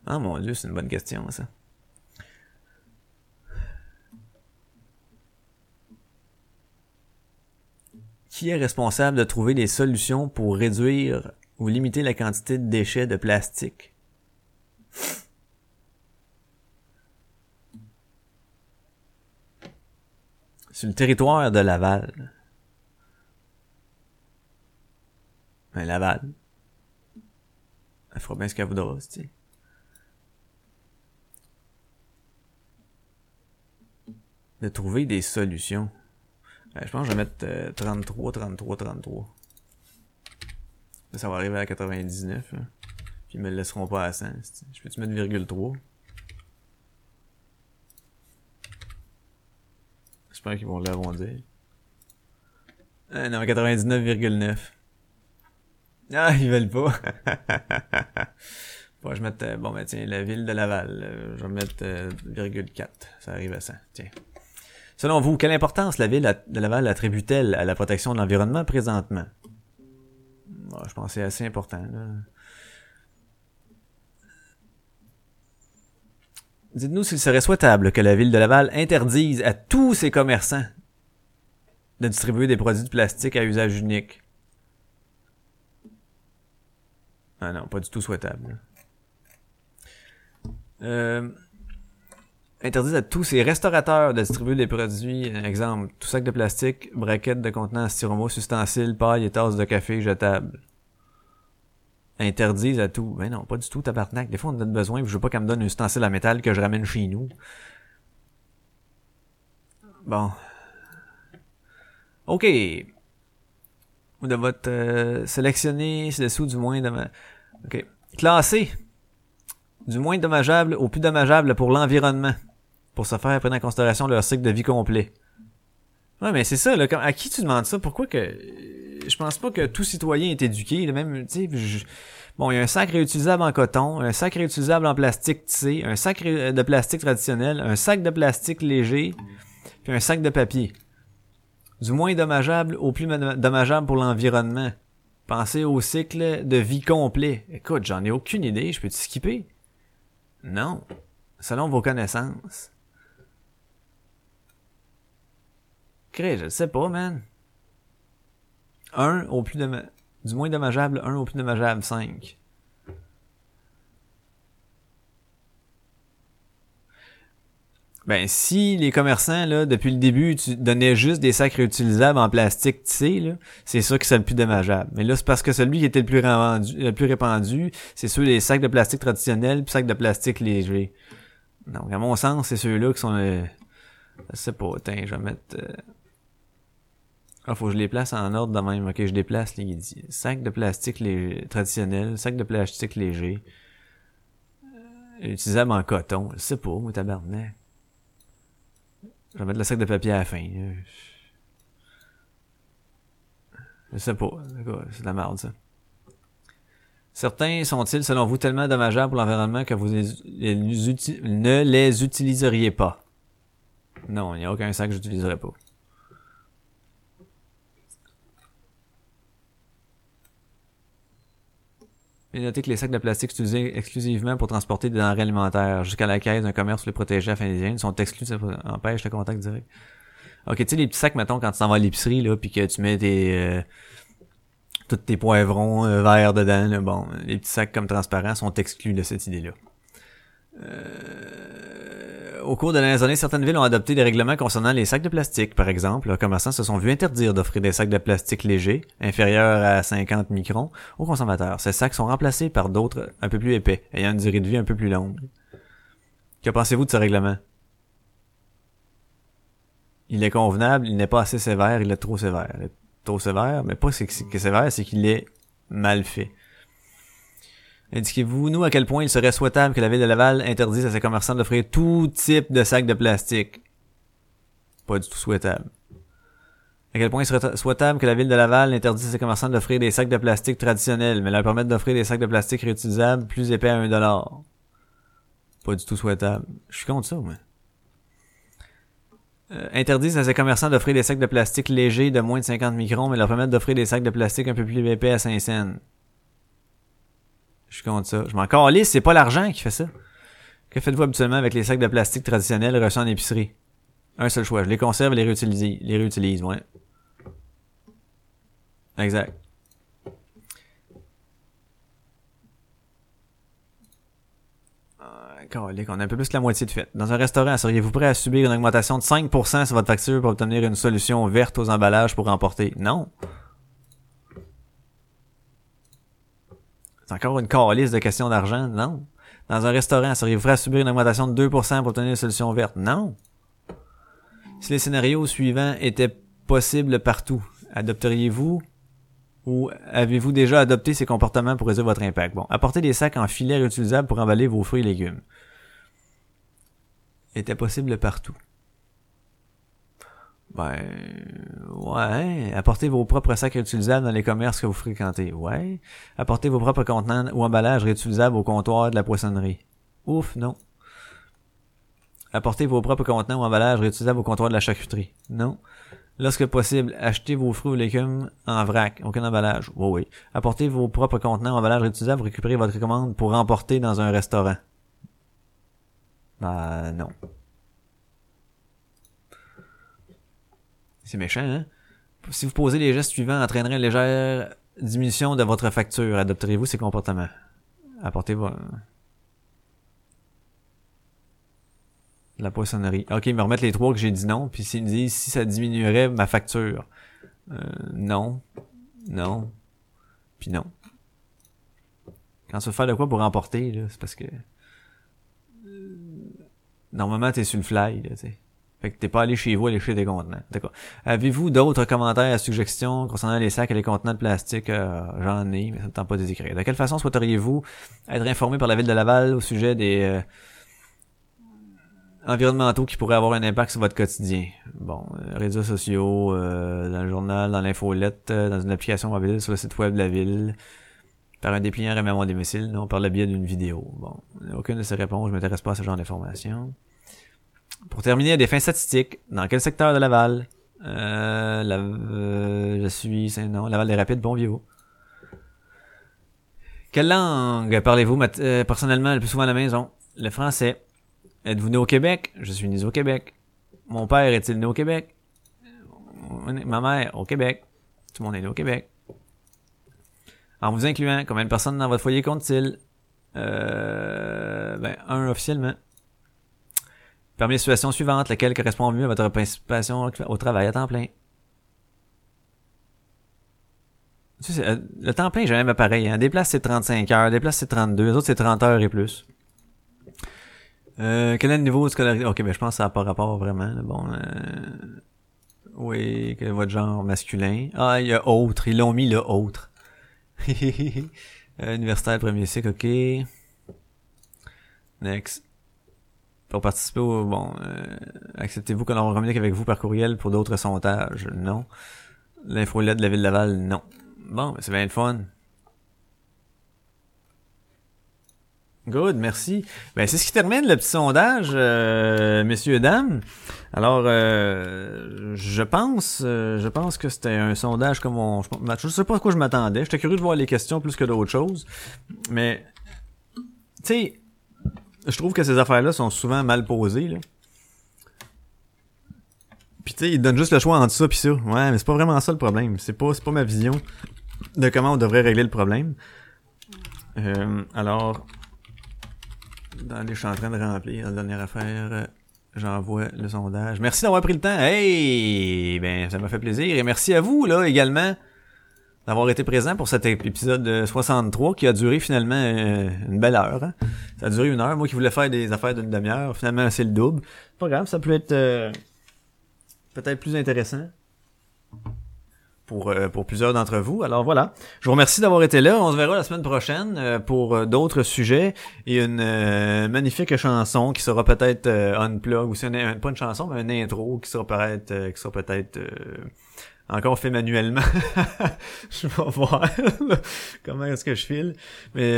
[0.07, 1.45] Ah mon dieu, c'est une bonne question ça.
[8.39, 13.09] Qui est responsable de trouver des solutions pour réduire ou limiter la quantité de déchets
[13.09, 13.93] de plastique?
[20.71, 22.33] Sur le territoire de Laval.
[25.75, 26.33] Un Laval.
[28.15, 28.97] Elle fera bien ce qu'elle voudra,
[34.61, 35.91] De trouver des solutions.
[36.79, 39.35] Euh, je pense que je vais mettre 33, 33, 33.
[41.15, 42.51] ça va arriver à 99.
[42.51, 42.61] Puis
[43.35, 44.27] ils me le laisseront pas à 100.
[44.73, 45.73] Je peux-tu mettre virgule 3?
[50.31, 51.41] J'espère qu'ils vont l'arrondir.
[53.13, 54.57] Euh, non, 99,9.
[56.13, 56.93] Ah, ils veulent pas.
[59.03, 61.03] bon, je mettre, euh, bon, ben tiens, la ville de Laval.
[61.03, 63.09] Euh, je vais mettre euh, virgule 4.
[63.21, 63.75] Ça arrive à ça.
[63.93, 64.11] Tiens.
[64.99, 69.27] Selon vous, quelle importance la ville de Laval attribue-t-elle à la protection de l'environnement présentement?
[70.87, 71.87] je pense que c'est assez important.
[76.75, 80.65] Dites-nous s'il serait souhaitable que la ville de Laval interdise à tous ses commerçants
[82.01, 84.21] de distribuer des produits de plastique à usage unique.
[87.41, 88.61] Ah non, pas du tout souhaitable.
[90.83, 91.31] Euh,
[92.63, 97.41] interdit à tous ces restaurateurs de distribuer des produits, exemple, tout sac de plastique, braquettes
[97.41, 100.61] de contenants styromousse, ustensiles, paille et tasses de café jetables.
[102.19, 103.15] Interdisent à tout.
[103.17, 104.29] Ben non, pas du tout, tabarnak.
[104.29, 106.43] Des fois, on a besoin, je veux pas qu'elle me donne un ustensile à métal
[106.43, 107.29] que je ramène chez nous.
[110.05, 110.31] Bon.
[112.27, 112.45] OK
[114.27, 116.91] de votre euh, sélectionner ci-dessous du moins de
[117.65, 117.87] OK.
[118.17, 118.73] Classer
[119.87, 122.35] du moins dommageable au plus dommageable pour l'environnement
[122.99, 125.13] pour se faire prendre en considération leur cycle de vie complet.
[126.21, 127.79] Ouais, mais c'est ça, là, à qui tu demandes ça?
[127.79, 128.37] Pourquoi que...
[129.07, 131.85] Je pense pas que tout citoyen est éduqué, même, tu sais,
[132.37, 135.85] bon, il y a un sac réutilisable en coton, un sac réutilisable en plastique tissé,
[135.85, 139.15] un sac de plastique traditionnel, un sac de plastique léger,
[139.85, 140.73] puis un sac de papier
[141.81, 144.73] du moins dommageable au plus dommageable pour l'environnement.
[145.29, 147.47] Pensez au cycle de vie complet.
[147.49, 149.47] Écoute, j'en ai aucune idée, je peux te skipper?
[150.43, 150.83] Non.
[151.39, 152.73] Selon vos connaissances.
[156.19, 157.21] Crée, je sais pas, man.
[158.93, 162.37] Un au plus du moins dommageable, un au plus dommageable, 5.
[168.07, 172.29] Ben, si les commerçants, là, depuis le début, tu donnais juste des sacs réutilisables en
[172.29, 174.91] plastique tissé, là, c'est sûr que c'est le plus dommageable.
[174.95, 178.09] Mais là, c'est parce que celui qui était le plus répandu, le plus répandu, c'est
[178.09, 180.93] ceux les sacs de plastique traditionnels puis sacs de plastique légers.
[181.69, 183.45] Donc, à mon sens, c'est ceux-là qui sont le...
[184.33, 185.57] Je sais pas, tiens, je vais mettre...
[185.57, 185.77] Euh...
[187.51, 188.87] Ah, faut que je les place en ordre de même.
[188.87, 189.79] Ok, je déplace les
[190.11, 193.43] sacs de plastique léger, traditionnels, sacs de plastique léger,
[194.65, 196.29] euh, utilisables en coton.
[196.35, 197.55] Je sais pas, moi, tabarnak.
[199.33, 200.47] Je vais mettre le sac de papier à la fin.
[203.95, 204.31] Je sais pas.
[204.91, 205.53] C'est de la merde, ça.
[207.15, 213.03] Certains sont-ils, selon vous, tellement dommageables pour l'environnement que vous ne les utiliseriez pas?
[214.07, 215.53] Non, il n'y a aucun sac que j'utiliserai pas.
[222.35, 226.07] Et notez que les sacs de plastique utilisés exclusivement pour transporter des denrées alimentaires jusqu'à
[226.07, 229.41] la caisse d'un commerce ou les protéger afin des sont exclus, ça empêche le contact
[229.41, 229.67] direct.
[230.47, 232.51] Ok, tu sais, les petits sacs, mettons, quand tu t'en vas à l'épicerie, là, puis
[232.51, 233.33] que tu mets des...
[233.33, 233.63] Euh,
[234.89, 238.95] tous tes poivrons euh, verts dedans, là, bon, les petits sacs comme transparents sont exclus
[238.95, 239.51] de cette idée-là.
[240.63, 245.03] Euh au cours de dernières années, certaines villes ont adopté des règlements concernant les sacs
[245.03, 245.55] de plastique.
[245.55, 249.63] Par exemple, les commerçants se sont vus interdire d'offrir des sacs de plastique légers, inférieurs
[249.63, 251.61] à 50 microns, aux consommateurs.
[251.61, 254.57] Ces sacs sont remplacés par d'autres un peu plus épais, ayant une durée de vie
[254.57, 255.21] un peu plus longue.
[256.43, 257.37] Que pensez-vous de ce règlement?
[260.09, 262.51] Il est convenable, il n'est pas assez sévère, il est trop sévère.
[262.59, 262.73] Il est
[263.05, 265.27] trop sévère, mais pas que c'est sévère, c'est qu'il est
[265.69, 266.31] mal fait.
[267.93, 270.91] Indiquez-vous, nous, à quel point il serait souhaitable que la ville de Laval interdise à
[270.91, 273.63] ses commerçants d'offrir tout type de sacs de plastique.
[274.87, 275.71] Pas du tout souhaitable.
[276.95, 279.49] À quel point il serait souhaitable que la ville de Laval interdise à ses commerçants
[279.49, 283.27] d'offrir des sacs de plastique traditionnels, mais leur permettre d'offrir des sacs de plastique réutilisables
[283.27, 284.43] plus épais à un dollar?
[285.65, 286.47] Pas du tout souhaitable.
[286.69, 287.35] Je suis contre ça, moi.
[289.51, 292.75] Euh, interdisent à ses commerçants d'offrir des sacs de plastique légers de moins de 50
[292.75, 295.41] microns, mais leur permettre d'offrir des sacs de plastique un peu plus épais à 5
[295.41, 295.73] cents.
[297.69, 298.25] Je suis contre ça.
[298.29, 299.87] Je m'en calisse, c'est pas l'argent qui fait ça.
[300.71, 303.53] Que faites-vous habituellement avec les sacs de plastique traditionnels reçus en épicerie?
[304.19, 304.65] Un seul choix.
[304.65, 305.79] Je les conserve et les réutilise.
[305.81, 306.61] Les réutilise, ouais.
[308.99, 309.33] Exact.
[315.57, 316.89] on a un peu plus que la moitié de fait.
[316.95, 320.31] Dans un restaurant, seriez-vous prêt à subir une augmentation de 5% sur votre facture pour
[320.31, 322.75] obtenir une solution verte aux emballages pour remporter?
[322.77, 323.09] Non.
[327.09, 328.69] C'est encore une calice de questions d'argent?
[328.69, 329.07] Non?
[329.49, 332.53] Dans un restaurant, seriez-vous prêt à subir une augmentation de 2% pour obtenir une solution
[332.53, 332.77] verte?
[332.77, 333.17] Non.
[334.61, 336.15] Si les scénarios suivants étaient
[336.47, 337.43] possibles partout,
[337.73, 338.61] adopteriez-vous
[339.47, 342.35] ou avez-vous déjà adopté ces comportements pour réduire votre impact?
[342.35, 345.23] Bon, apporter des sacs en filet réutilisables pour emballer vos fruits et légumes.
[347.35, 348.37] Était possible partout.
[350.55, 350.77] Ben,
[351.71, 352.53] ouais.
[352.55, 355.33] Apportez vos propres sacs réutilisables dans les commerces que vous fréquentez.
[355.33, 355.81] Ouais.
[356.17, 359.59] Apportez vos propres contenants ou emballages réutilisables au comptoir de la poissonnerie.
[360.07, 360.57] Ouf, non.
[362.33, 365.13] Apportez vos propres contenants ou emballages réutilisables au comptoir de la charcuterie.
[365.31, 365.59] Non.
[366.19, 369.71] Lorsque possible, achetez vos fruits ou légumes en vrac, aucun emballage.
[369.77, 370.09] Oui, oui.
[370.35, 374.57] Apportez vos propres contenants ou emballages réutilisables, récupérez votre commande pour emporter dans un restaurant.
[376.41, 377.09] Ben, non.
[381.09, 381.65] C'est méchant, hein?
[382.29, 386.19] Si vous posez les gestes suivants, entraînerait une légère diminution de votre facture.
[386.19, 387.31] Adopterez-vous ces comportements?
[388.03, 388.51] Apportez vous
[392.39, 393.07] La poissonnerie.
[393.11, 395.47] Ok, me remettre les trois que j'ai dit non, puis s'ils me disent si ça
[395.47, 396.85] diminuerait ma facture.
[397.53, 397.57] Euh,
[397.95, 398.43] non.
[399.09, 399.51] Non.
[400.39, 400.67] Puis non.
[402.51, 404.25] Quand tu veux faire de quoi pour remporter, là, c'est parce que...
[405.65, 405.97] Euh,
[406.93, 408.39] normalement, t'es sur le fly, là, tu sais.
[408.81, 410.41] Fait que t'es pas allé chez vous aller chez des contenants.
[410.53, 410.71] D'accord.
[411.05, 414.71] Avez-vous d'autres commentaires, suggestions concernant les sacs et les contenants de plastique?
[414.71, 416.55] Euh, j'en ai, mais ça ne tente pas de écrire.
[416.55, 417.63] De quelle façon souhaiteriez-vous
[418.09, 420.21] être informé par la ville de Laval au sujet des euh,
[422.25, 424.45] environnementaux qui pourraient avoir un impact sur votre quotidien?
[424.79, 429.57] Bon, euh, réseaux sociaux, dans le journal, dans l'infolette, dans une application mobile, sur le
[429.57, 430.55] site web de la ville,
[431.41, 433.93] par un dépliant à mon domicile, non, par le biais d'une vidéo.
[433.97, 434.21] Bon,
[434.57, 436.73] aucune de ces réponses, je m'intéresse pas à ce genre d'informations.
[437.91, 439.19] Pour terminer, des fins statistiques.
[439.31, 440.47] Dans quel secteur de Laval?
[440.85, 444.53] Euh, la, euh, je suis, non, Laval des Rapides, bon vieux.
[446.93, 449.91] Quelle langue parlez-vous euh, personnellement le plus souvent à la maison?
[450.17, 450.83] Le français.
[451.45, 452.33] Êtes-vous né au Québec?
[452.41, 453.35] Je suis né au Québec.
[453.89, 455.15] Mon père est-il né au Québec?
[456.67, 457.65] Ma mère, au Québec.
[458.15, 458.91] Tout le monde est né au Québec.
[460.61, 462.79] En vous incluant, combien de personnes dans votre foyer compte-t-il?
[463.37, 465.75] Euh, ben, un officiellement.
[467.39, 471.07] Parmi les situations suivantes, laquelle correspond mieux à votre participation au travail à temps plein?
[474.43, 476.09] Tu sais, euh, le temps plein, même pareil.
[476.09, 476.19] Hein.
[476.19, 477.31] Des places, c'est 35 heures.
[477.31, 478.05] Des places, c'est 32.
[478.05, 479.25] Les autres, c'est 30 heures et plus.
[480.99, 482.25] Euh, quel est le niveau de scolarité?
[482.25, 483.73] Ok, ben je pense que ça n'a pas rapport vraiment.
[483.85, 485.01] Bon, euh...
[485.77, 487.69] Oui, quel est votre genre masculin?
[487.75, 488.67] Ah, il y a autre.
[488.67, 489.71] Ils l'ont mis le autre.
[491.61, 492.87] Euh, universitaire premier cycle, ok.
[495.01, 495.48] Next.
[496.49, 497.25] Pour participer au...
[497.25, 497.97] Bon, euh,
[498.37, 501.29] acceptez-vous que l'on communique avec vous par courriel pour d'autres sondages?
[501.35, 501.65] Non.
[502.47, 503.59] L'infolette de la ville de Laval?
[503.59, 503.83] Non.
[504.31, 505.21] Bon, c'est bien le fun.
[508.89, 509.65] Good, merci.
[509.97, 513.21] Ben, c'est ce qui termine le petit sondage, euh, messieurs et dames.
[513.73, 519.05] Alors, euh, je pense, euh, je pense que c'était un sondage comme on, je, sais
[519.05, 519.85] pas à quoi je m'attendais.
[519.85, 521.67] J'étais curieux de voir les questions plus que d'autres choses,
[522.31, 522.65] mais
[523.37, 523.43] tu
[523.85, 524.21] sais,
[525.09, 527.09] je trouve que ces affaires-là sont souvent mal posées.
[527.09, 527.19] Là.
[529.85, 531.33] Puis tu sais, ils donnent juste le choix entre ça puis ça.
[531.33, 532.79] Ouais, mais c'est pas vraiment ça le problème.
[532.79, 533.73] C'est pas, pas ma vision
[534.57, 535.95] de comment on devrait régler le problème.
[537.17, 538.27] Euh, alors,
[540.09, 542.09] je suis en train de remplir la dernière affaire.
[542.55, 543.81] J'envoie le sondage.
[543.81, 544.59] Merci d'avoir pris le temps.
[544.59, 545.79] Hey!
[545.81, 546.77] Ben, ça m'a fait plaisir.
[546.77, 548.15] Et merci à vous, là, également,
[549.09, 553.65] d'avoir été présent pour cet épisode 63 qui a duré finalement euh, une belle heure.
[553.65, 553.73] Hein.
[554.21, 554.77] Ça a duré une heure.
[554.77, 557.23] Moi qui voulais faire des affaires d'une demi-heure, finalement, c'est le double.
[557.59, 558.71] Pas grave, ça peut être euh,
[559.95, 560.91] peut-être plus intéressant
[562.67, 564.03] pour, euh, pour plusieurs d'entre vous.
[564.03, 565.79] Alors voilà, je vous remercie d'avoir été là.
[565.81, 568.53] On se verra la semaine prochaine euh, pour euh, d'autres sujets
[568.87, 573.71] et une magnifique chanson qui sera peut-être unplug ou c'est pas une chanson mais une
[573.71, 575.79] intro qui sera peut-être qui sera peut-être
[576.89, 577.83] encore fait manuellement.
[578.91, 579.69] je vais voir
[580.65, 581.55] comment est-ce que je file.
[581.95, 582.17] Mais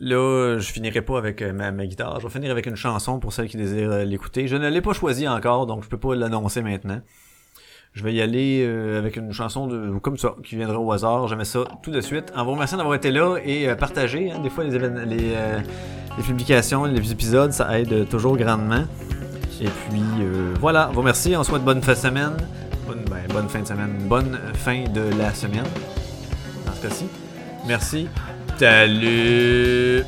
[0.00, 2.20] là, je finirai pas avec ma, ma, guitare.
[2.20, 4.46] Je vais finir avec une chanson pour celles qui désirent l'écouter.
[4.46, 7.00] Je ne l'ai pas choisie encore, donc je peux pas l'annoncer maintenant.
[7.98, 11.26] Je vais y aller euh, avec une chanson de comme ça, qui viendra au hasard.
[11.26, 12.32] J'aimais ça tout de suite.
[12.36, 14.30] En vous remerciant d'avoir été là et euh, partagé.
[14.30, 15.58] Hein, des fois, les, les, euh,
[16.16, 18.84] les, publications, les épisodes, ça aide toujours grandement.
[19.60, 20.02] Et puis,
[20.60, 20.90] voilà.
[20.92, 21.34] Vous remercie.
[21.34, 22.36] On souhaite bonne fin de semaine.
[23.28, 23.96] Bonne, fin de semaine.
[24.02, 25.64] Bonne fin de la semaine.
[26.66, 27.06] Dans ce cas-ci.
[27.66, 28.08] Merci.
[28.58, 30.04] Salut!